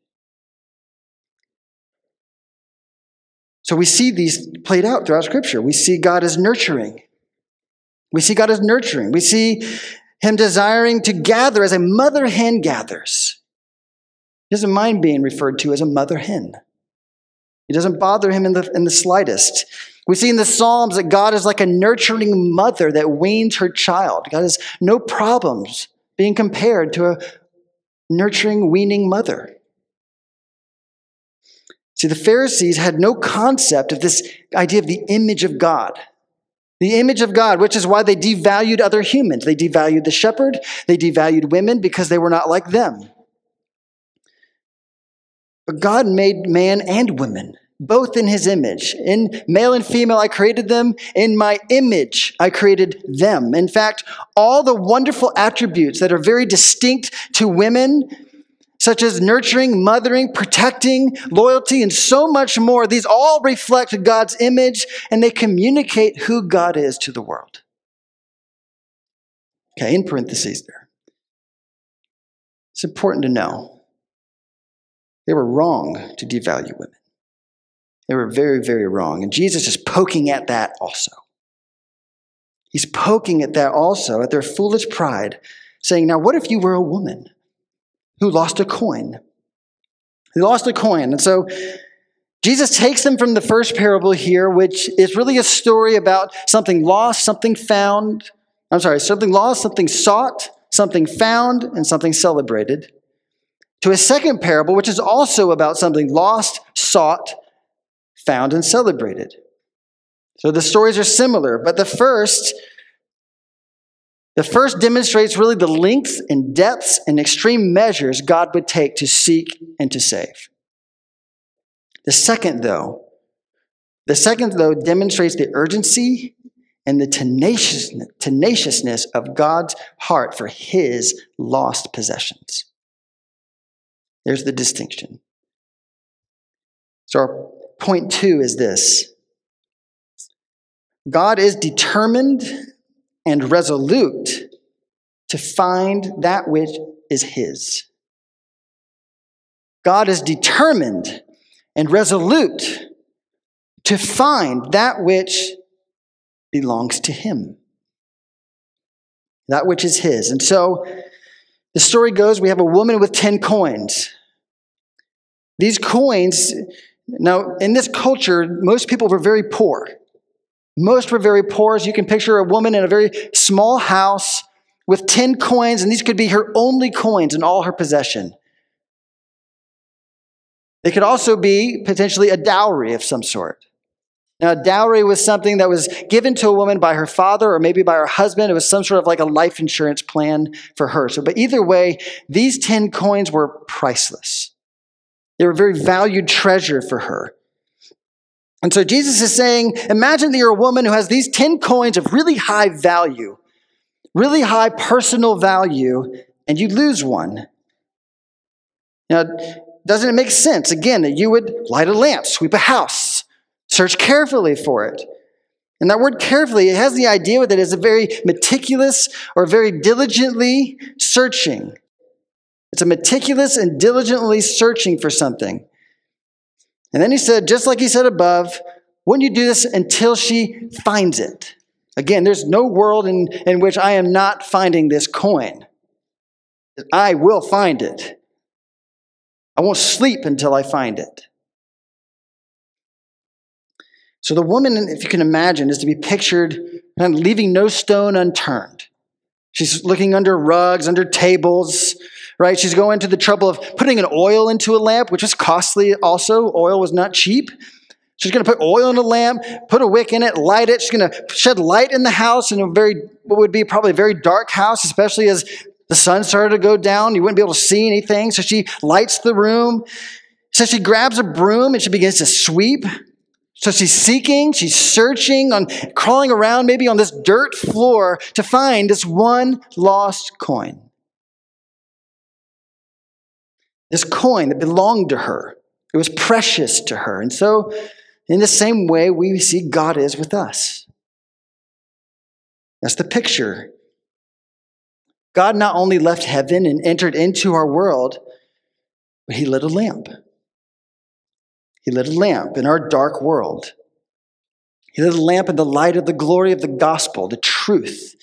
[3.63, 5.63] So we see these played out throughout Scripture.
[5.63, 7.01] We see God as nurturing.
[8.13, 9.11] We see God as nurturing.
[9.11, 9.63] We see
[10.21, 13.41] Him desiring to gather as a mother hen gathers.
[14.51, 16.57] He doesn't mind being referred to as a mother hen.
[17.71, 19.65] It doesn't bother him in the, in the slightest.
[20.09, 23.69] We see in the Psalms that God is like a nurturing mother that weans her
[23.69, 24.27] child.
[24.29, 25.87] God has no problems
[26.19, 27.19] being compared to a
[28.11, 29.57] nurturing, weaning mother.
[31.95, 35.93] See, the Pharisees had no concept of this idea of the image of God.
[36.81, 39.45] The image of God, which is why they devalued other humans.
[39.45, 40.59] They devalued the shepherd,
[40.89, 43.11] they devalued women because they were not like them.
[45.71, 48.93] But God made man and woman, both in his image.
[48.93, 50.97] In male and female, I created them.
[51.15, 53.55] In my image, I created them.
[53.55, 54.03] In fact,
[54.35, 58.11] all the wonderful attributes that are very distinct to women
[58.81, 62.89] such as nurturing, mothering, protecting, loyalty, and so much more.
[62.89, 67.63] These all reflect God's image and they communicate who God is to the world.
[69.79, 70.89] Okay, in parentheses there.
[72.73, 73.80] It's important to know
[75.27, 76.97] they were wrong to devalue women.
[78.09, 79.23] They were very, very wrong.
[79.23, 81.13] And Jesus is poking at that also.
[82.71, 85.41] He's poking at that also, at their foolish pride,
[85.81, 87.31] saying, Now, what if you were a woman?
[88.21, 89.19] who lost a coin.
[90.35, 91.13] Who lost a coin.
[91.13, 91.49] And so
[92.43, 96.85] Jesus takes them from the first parable here, which is really a story about something
[96.85, 98.31] lost, something found.
[98.71, 102.93] I'm sorry, something lost, something sought, something found, and something celebrated,
[103.83, 107.35] to a second parable, which is also about something lost, sought,
[108.27, 109.35] found, and celebrated.
[110.39, 112.55] So the stories are similar, but the first
[114.37, 119.07] the first demonstrates really the lengths and depths and extreme measures God would take to
[119.07, 120.49] seek and to save.
[122.07, 123.05] The second, though,
[124.07, 126.37] the second, though, demonstrates the urgency
[126.87, 127.07] and the
[128.19, 132.65] tenaciousness of God's heart for his lost possessions.
[134.31, 135.19] There's the distinction.
[137.07, 137.51] So, our
[137.81, 139.13] point two is this
[141.11, 142.45] God is determined
[143.27, 144.55] and resolute
[145.31, 146.71] to find that which
[147.11, 147.87] is His.
[149.85, 151.25] God is determined
[151.75, 152.87] and resolute
[153.83, 155.51] to find that which
[156.53, 157.57] belongs to Him,
[159.49, 160.31] that which is His.
[160.31, 160.87] And so
[161.75, 164.11] the story goes we have a woman with 10 coins.
[165.61, 166.55] These coins,
[167.07, 169.89] now in this culture, most people were very poor.
[170.77, 174.43] Most were very poor, as you can picture a woman in a very small house
[174.87, 178.33] with 10 coins, and these could be her only coins in all her possession.
[180.83, 183.63] They could also be potentially a dowry of some sort.
[184.41, 187.59] Now, a dowry was something that was given to a woman by her father or
[187.59, 188.51] maybe by her husband.
[188.51, 191.11] It was some sort of like a life insurance plan for her.
[191.11, 191.99] So, but either way,
[192.31, 194.50] these 10 coins were priceless.
[195.41, 197.35] They were a very valued treasure for her.
[198.63, 201.97] And so Jesus is saying, imagine that you're a woman who has these 10 coins
[201.97, 203.39] of really high value,
[204.15, 206.13] really high personal value,
[206.47, 207.47] and you lose one.
[209.09, 209.25] Now,
[209.87, 213.25] doesn't it make sense, again, that you would light a lamp, sweep a house,
[213.67, 215.01] search carefully for it?
[215.81, 219.47] And that word carefully, it has the idea with it as a very meticulous or
[219.47, 221.79] very diligently searching.
[222.73, 225.67] It's a meticulous and diligently searching for something.
[226.93, 228.61] And then he said, just like he said above,
[229.05, 231.55] wouldn't you do this until she finds it?
[231.97, 235.67] Again, there's no world in, in which I am not finding this coin.
[236.93, 238.21] I will find it.
[239.57, 241.27] I won't sleep until I find it.
[244.23, 246.59] So the woman, if you can imagine, is to be pictured
[246.99, 248.85] leaving no stone unturned.
[249.53, 251.97] She's looking under rugs, under tables,
[252.41, 252.59] right?
[252.59, 255.95] She's going to the trouble of putting an oil into a lamp, which is costly
[255.97, 256.51] also.
[256.55, 257.51] Oil was not cheap.
[258.17, 260.81] She's going to put oil in a lamp, put a wick in it, light it.
[260.81, 263.91] She's going to shed light in the house in a very, what would be probably
[263.91, 265.45] a very dark house, especially as
[265.89, 267.15] the sun started to go down.
[267.15, 268.31] You wouldn't be able to see anything.
[268.31, 269.85] So she lights the room.
[270.53, 272.87] So she grabs a broom and she begins to sweep.
[273.53, 278.89] So she's seeking, she's searching, on crawling around maybe on this dirt floor to find
[278.89, 280.90] this one lost coin.
[283.91, 285.57] This coin that belonged to her.
[285.93, 287.21] It was precious to her.
[287.21, 287.73] And so,
[288.29, 290.87] in the same way, we see God is with us.
[292.81, 293.73] That's the picture.
[295.35, 298.19] God not only left heaven and entered into our world,
[299.27, 300.09] but he lit a lamp.
[301.85, 303.73] He lit a lamp in our dark world.
[304.93, 308.15] He lit a lamp in the light of the glory of the gospel, the truth.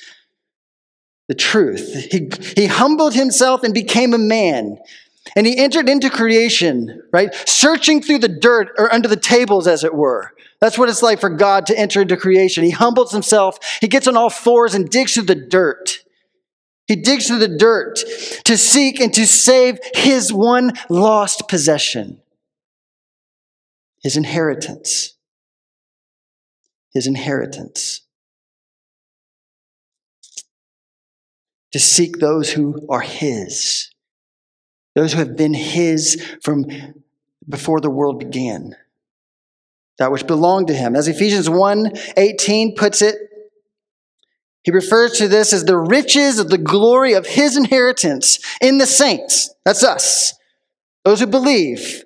[1.27, 2.07] The truth.
[2.11, 4.77] He, he humbled himself and became a man
[5.35, 7.33] and he entered into creation, right?
[7.47, 10.33] Searching through the dirt or under the tables, as it were.
[10.59, 12.63] That's what it's like for God to enter into creation.
[12.63, 15.99] He humbles himself, he gets on all fours and digs through the dirt.
[16.87, 17.99] He digs through the dirt
[18.45, 22.21] to seek and to save his one lost possession,
[24.01, 25.13] his inheritance.
[26.93, 28.01] His inheritance.
[31.73, 33.91] To seek those who are his
[34.97, 36.65] those who have been His from
[37.47, 38.75] before the world began,
[39.99, 40.95] that which belonged to Him.
[40.95, 43.15] As Ephesians 1 18 puts it,
[44.63, 48.87] he refers to this as the riches of the glory of His inheritance in the
[48.87, 49.53] saints.
[49.63, 50.33] That's us,
[51.05, 52.03] those who believe.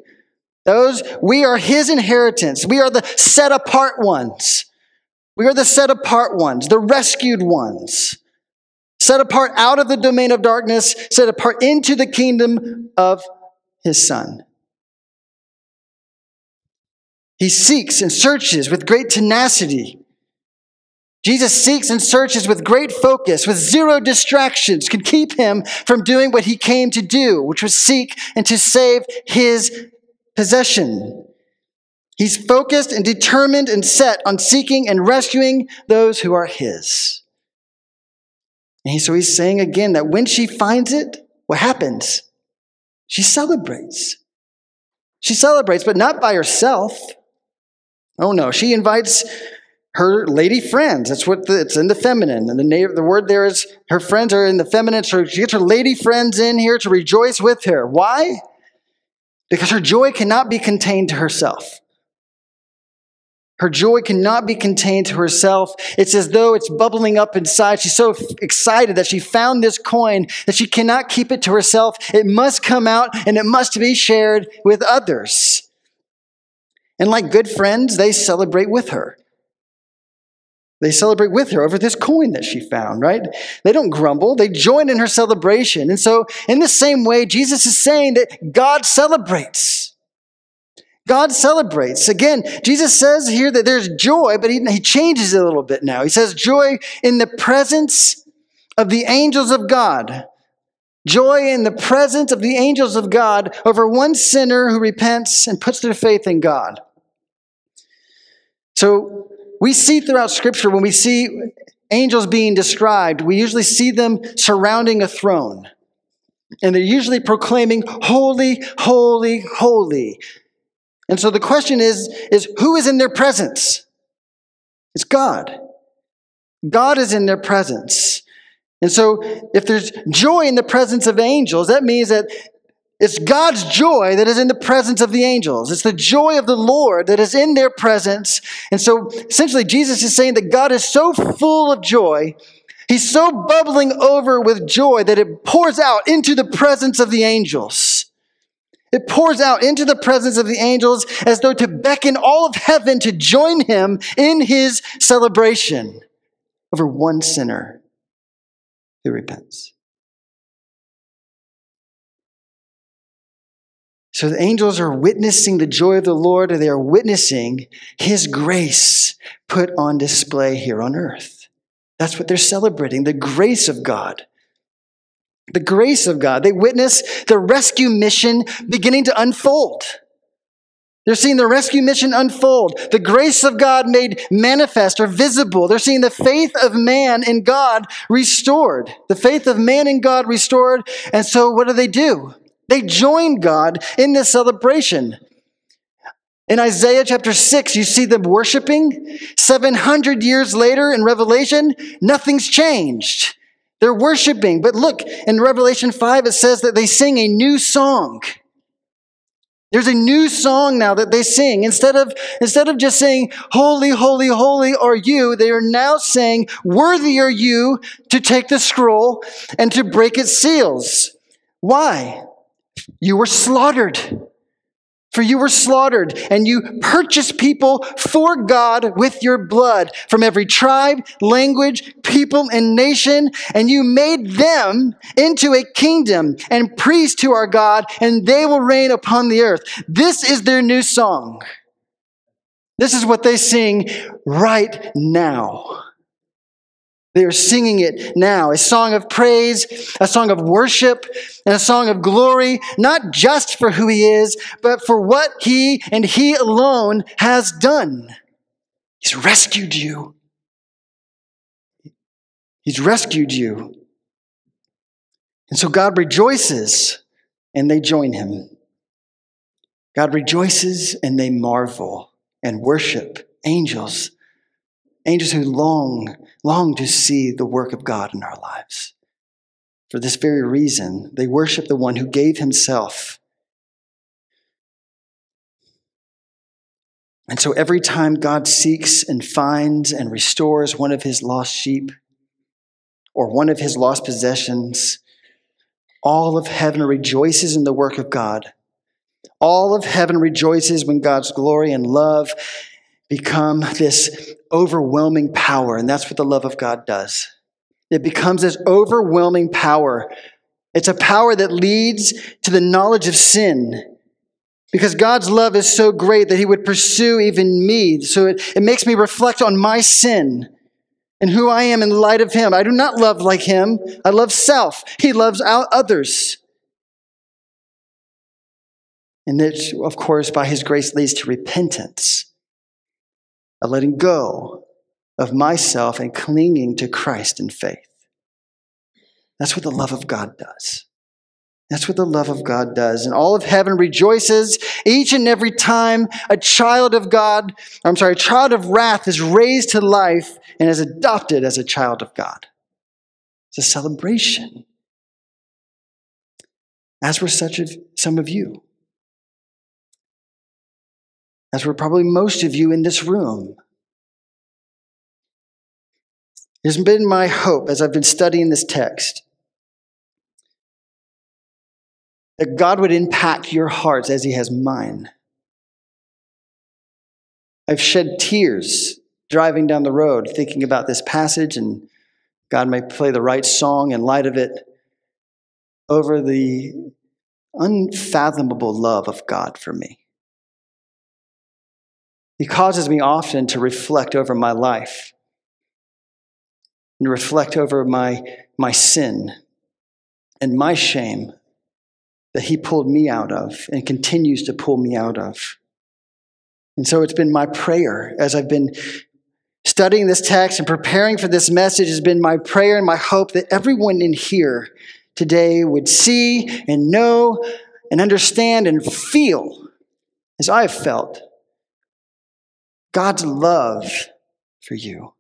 [0.66, 2.66] Those, we are His inheritance.
[2.66, 4.66] We are the set apart ones.
[5.38, 8.18] We are the set apart ones, the rescued ones
[9.02, 13.24] set apart out of the domain of darkness, set apart into the kingdom of
[13.84, 14.44] his Son.
[17.38, 19.98] He seeks and searches with great tenacity.
[21.24, 26.32] Jesus seeks and searches with great focus, with zero distractions, can keep him from doing
[26.32, 29.88] what he came to do, which was seek and to save his
[30.36, 31.26] possession.
[32.18, 37.21] He's focused and determined and set on seeking and rescuing those who are his.
[38.86, 42.24] And he, so he's saying again that when she finds it, what happens?
[43.08, 44.18] She celebrates.
[45.20, 47.00] She celebrates, but not by herself.
[48.18, 49.24] Oh no, she invites
[49.94, 51.10] her lady friends.
[51.10, 52.50] That's what the, it's in the feminine.
[52.50, 55.04] And the, the word there is her friends are in the feminine.
[55.04, 57.86] So she gets her lady friends in here to rejoice with her.
[57.86, 58.40] Why?
[59.50, 61.80] Because her joy cannot be contained to herself.
[63.62, 65.76] Her joy cannot be contained to herself.
[65.96, 67.80] It's as though it's bubbling up inside.
[67.80, 71.96] She's so excited that she found this coin that she cannot keep it to herself.
[72.12, 75.70] It must come out and it must be shared with others.
[76.98, 79.16] And like good friends, they celebrate with her.
[80.80, 83.22] They celebrate with her over this coin that she found, right?
[83.64, 85.92] They don't grumble, they join in her celebration.
[85.92, 89.91] And so, in the same way, Jesus is saying that God celebrates.
[91.08, 92.08] God celebrates.
[92.08, 95.84] Again, Jesus says here that there's joy, but he, he changes it a little bit
[95.84, 96.04] now.
[96.04, 98.24] He says, joy in the presence
[98.78, 100.26] of the angels of God.
[101.08, 105.60] Joy in the presence of the angels of God over one sinner who repents and
[105.60, 106.80] puts their faith in God.
[108.76, 111.52] So we see throughout Scripture when we see
[111.90, 115.68] angels being described, we usually see them surrounding a throne.
[116.62, 120.20] And they're usually proclaiming, Holy, holy, holy.
[121.12, 123.86] And so the question is, is who is in their presence?
[124.96, 125.60] It's God.
[126.68, 128.24] God is in their presence.
[128.82, 129.22] And so
[129.54, 132.28] if there's joy in the presence of angels, that means that
[133.02, 135.70] it's God's joy that is in the presence of the angels.
[135.70, 138.42] It's the joy of the Lord that is in their presence.
[138.72, 142.36] And so essentially, Jesus is saying that God is so full of joy,
[142.88, 147.24] He's so bubbling over with joy that it pours out into the presence of the
[147.24, 147.91] angels.
[148.92, 152.56] It pours out into the presence of the angels as though to beckon all of
[152.56, 156.02] heaven to join him in his celebration
[156.74, 157.82] over one sinner
[159.04, 159.74] who repents.
[164.14, 167.68] So the angels are witnessing the joy of the Lord, and they are witnessing
[167.98, 169.16] his grace
[169.48, 171.48] put on display here on earth.
[171.98, 174.26] That's what they're celebrating the grace of God
[175.54, 176.44] the grace of God.
[176.44, 179.84] They witness the rescue mission beginning to unfold.
[181.06, 185.68] They're seeing the rescue mission unfold, the grace of God made manifest or visible.
[185.68, 188.94] They're seeing the faith of man in God restored.
[189.10, 190.88] The faith of man in God restored.
[191.12, 192.36] And so what do they do?
[192.68, 195.18] They join God in this celebration.
[196.48, 199.18] In Isaiah chapter 6, you see them worshiping.
[199.38, 203.36] 700 years later in Revelation, nothing's changed.
[203.82, 204.62] They're worshiping.
[204.62, 208.22] But look, in Revelation 5, it says that they sing a new song.
[209.72, 211.64] There's a new song now that they sing.
[211.64, 216.48] Instead of, instead of just saying, Holy, holy, holy are you, they are now saying,
[216.64, 217.80] Worthy are you
[218.10, 219.24] to take the scroll
[219.58, 221.12] and to break its seals.
[221.62, 222.26] Why?
[223.00, 224.28] You were slaughtered.
[225.12, 230.46] For you were slaughtered, and you purchased people for God with your blood from every
[230.46, 237.32] tribe, language, people, and nation, and you made them into a kingdom and priests to
[237.32, 239.62] our God, and they will reign upon the earth.
[239.88, 241.42] This is their new song.
[242.78, 243.90] This is what they sing
[244.26, 245.84] right now.
[247.14, 248.52] They are singing it now.
[248.52, 251.06] A song of praise, a song of worship,
[251.46, 255.84] and a song of glory, not just for who he is, but for what he
[255.92, 258.16] and he alone has done.
[259.00, 260.16] He's rescued you.
[262.62, 263.76] He's rescued you.
[265.50, 267.04] And so God rejoices
[267.54, 268.56] and they join him.
[269.96, 274.12] God rejoices and they marvel and worship angels
[275.06, 278.94] angels who long, long to see the work of God in our lives.
[279.92, 281.12] for this very reason.
[281.14, 283.20] They worship the one who gave himself.
[287.28, 291.92] And so every time God seeks and finds and restores one of his lost sheep
[293.14, 295.00] or one of his lost possessions,
[296.02, 298.54] all of heaven rejoices in the work of God.
[299.40, 302.32] All of heaven rejoices when God's glory and love
[303.10, 305.78] become this overwhelming power.
[305.78, 307.30] And that's what the love of God does.
[307.90, 310.12] It becomes this overwhelming power.
[310.74, 313.98] It's a power that leads to the knowledge of sin.
[314.72, 318.02] Because God's love is so great that He would pursue even me.
[318.02, 320.48] So it, it makes me reflect on my sin
[321.20, 322.54] and who I am in light of Him.
[322.54, 323.80] I do not love like Him.
[324.06, 324.84] I love self.
[325.00, 326.38] He loves out others.
[329.28, 332.31] And that, of course, by His grace leads to repentance
[333.62, 334.66] a letting go
[335.18, 337.78] of myself and clinging to Christ in faith.
[339.40, 340.86] That's what the love of God does.
[341.70, 343.06] That's what the love of God does.
[343.06, 347.54] And all of heaven rejoices each and every time a child of God,
[347.86, 351.64] I'm sorry, a child of wrath is raised to life and is adopted as a
[351.64, 352.48] child of God.
[353.50, 354.66] It's a celebration.
[357.02, 358.64] As were such of some of you
[361.54, 363.56] as were probably most of you in this room.
[366.64, 369.24] It has been my hope as I've been studying this text
[372.38, 375.10] that God would impact your hearts as He has mine.
[377.68, 379.00] I've shed tears
[379.30, 381.88] driving down the road thinking about this passage, and
[382.50, 384.52] God may play the right song in light of it
[385.88, 386.74] over the
[387.54, 390.01] unfathomable love of God for me.
[392.42, 395.14] He causes me often to reflect over my life
[397.00, 398.24] and reflect over my,
[398.58, 399.32] my sin
[400.42, 401.34] and my shame
[402.34, 405.60] that He pulled me out of and continues to pull me out of.
[406.78, 408.74] And so it's been my prayer as I've been
[409.64, 413.34] studying this text and preparing for this message has been my prayer and my hope
[413.34, 414.68] that everyone in here
[415.16, 417.40] today would see and know
[417.92, 419.68] and understand and feel
[420.40, 421.22] as I've felt
[422.92, 423.90] God's love
[424.62, 425.14] for you.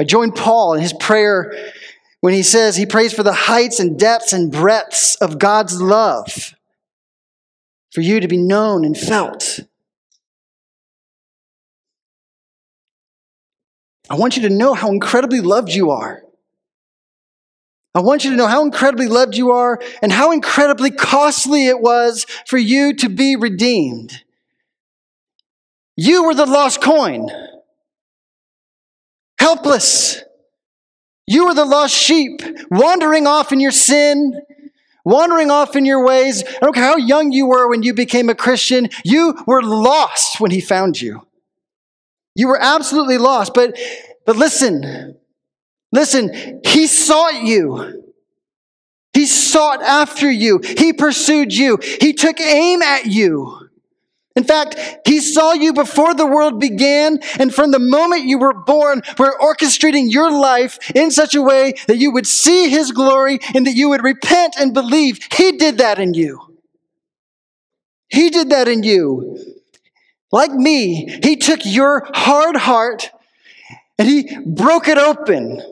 [0.00, 1.52] I join Paul in his prayer
[2.20, 6.54] when he says he prays for the heights and depths and breadths of God's love
[7.92, 9.60] for you to be known and felt.
[14.08, 16.22] I want you to know how incredibly loved you are.
[17.94, 21.80] I want you to know how incredibly loved you are and how incredibly costly it
[21.80, 24.22] was for you to be redeemed.
[25.96, 27.28] You were the lost coin,
[29.38, 30.22] helpless.
[31.26, 32.40] You were the lost sheep,
[32.70, 34.38] wandering off in your sin,
[35.04, 36.44] wandering off in your ways.
[36.44, 40.38] I don't care how young you were when you became a Christian, you were lost
[40.40, 41.26] when He found you.
[42.34, 43.54] You were absolutely lost.
[43.54, 43.78] But,
[44.26, 45.16] but listen,
[45.92, 48.04] listen, He sought you.
[49.14, 50.60] He sought after you.
[50.62, 51.78] He pursued you.
[52.00, 53.65] He took aim at you.
[54.36, 58.52] In fact, he saw you before the world began, and from the moment you were
[58.52, 63.38] born, we're orchestrating your life in such a way that you would see his glory
[63.54, 65.18] and that you would repent and believe.
[65.34, 66.54] He did that in you.
[68.08, 69.38] He did that in you.
[70.30, 73.10] Like me, he took your hard heart
[73.98, 75.62] and he broke it open.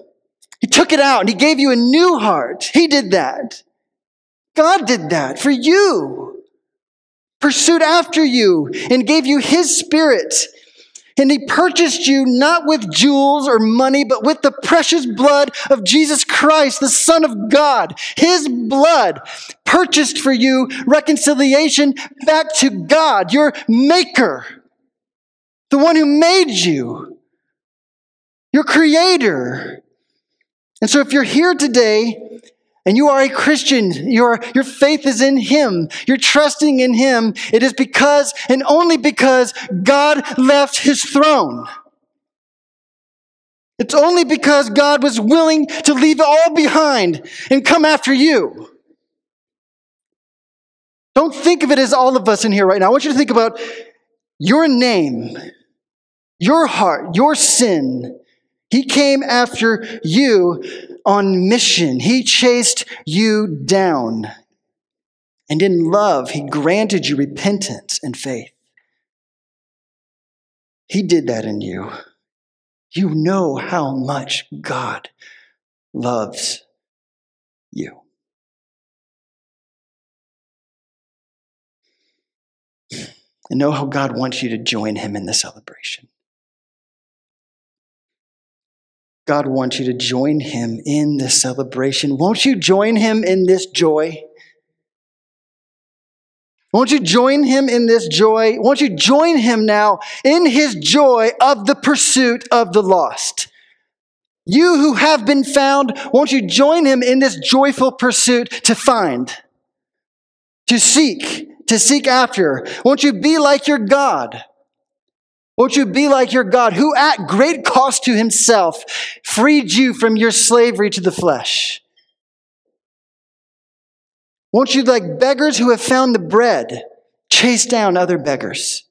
[0.61, 2.65] He took it out and he gave you a new heart.
[2.73, 3.63] He did that.
[4.57, 6.24] God did that for you
[7.45, 10.35] pursued after you and gave you his spirit.
[11.19, 15.85] And he purchased you not with jewels or money, but with the precious blood of
[15.85, 18.01] Jesus Christ, the Son of God.
[18.17, 19.21] His blood
[19.67, 24.47] purchased for you reconciliation back to God, your maker,
[25.69, 27.19] the one who made you,
[28.55, 29.83] your creator.
[30.81, 32.41] And so if you're here today
[32.87, 37.35] and you are a Christian, your, your faith is in Him, you're trusting in Him,
[37.53, 41.67] it is because and only because God left His throne.
[43.79, 48.71] It's only because God was willing to leave it all behind and come after you.
[51.15, 52.87] Don't think of it as all of us in here right now.
[52.87, 53.61] I want you to think about
[54.39, 55.37] your name,
[56.39, 58.21] your heart, your sin.
[58.71, 60.63] He came after you
[61.05, 62.01] on mission.
[62.01, 64.31] He chased you down.
[65.49, 68.51] And in love, He granted you repentance and faith.
[70.89, 71.91] He did that in you.
[72.95, 75.09] You know how much God
[75.93, 76.63] loves
[77.73, 78.01] you.
[83.51, 86.09] And know how God wants you to join him in the celebration.
[89.27, 92.19] God wants you to join him in this celebration.
[92.19, 94.23] Won't you join him in this joy?
[96.73, 98.57] Won't you join him in this joy?
[98.59, 103.49] Won't you join him now in his joy of the pursuit of the lost?
[104.45, 109.33] You who have been found, won't you join him in this joyful pursuit to find,
[110.67, 112.67] to seek, to seek after?
[112.85, 114.45] Won't you be like your God?
[115.57, 118.85] Won't you be like your God, who at great cost to himself
[119.23, 121.81] freed you from your slavery to the flesh?
[124.53, 126.85] Won't you, like beggars who have found the bread,
[127.31, 128.85] chase down other beggars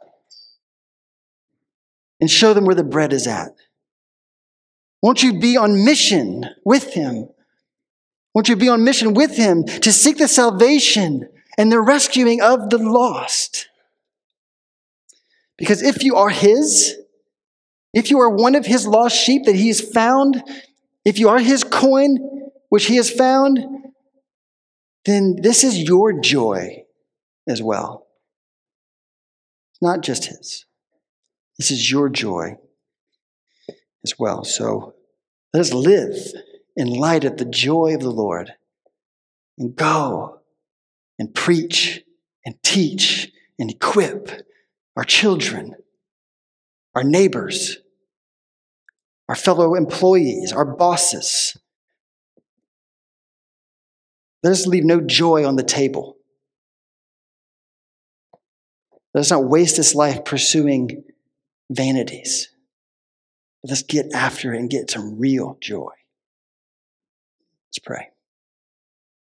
[2.19, 3.51] and show them where the bread is at?
[5.01, 7.27] Won't you be on mission with him?
[8.33, 12.69] Won't you be on mission with him to seek the salvation and the rescuing of
[12.69, 13.67] the lost?
[15.57, 16.95] Because if you are his,
[17.93, 20.43] if you are one of his lost sheep that he has found,
[21.05, 22.17] if you are his coin
[22.69, 23.59] which he has found,
[25.05, 26.83] then this is your joy
[27.47, 28.07] as well.
[29.81, 30.65] Not just his.
[31.57, 32.57] This is your joy
[34.03, 34.43] as well.
[34.43, 34.95] So
[35.53, 36.15] let us live
[36.75, 38.53] in light of the joy of the Lord
[39.57, 40.39] and go
[41.19, 42.01] and preach
[42.45, 44.47] and teach and equip
[44.95, 45.75] our children,
[46.95, 47.77] our neighbors,
[49.27, 51.57] our fellow employees, our bosses.
[54.43, 56.17] Let us leave no joy on the table.
[59.13, 61.03] Let us not waste this life pursuing
[61.69, 62.49] vanities.
[63.63, 65.91] Let's get after it and get some real joy.
[67.69, 68.09] Let's pray.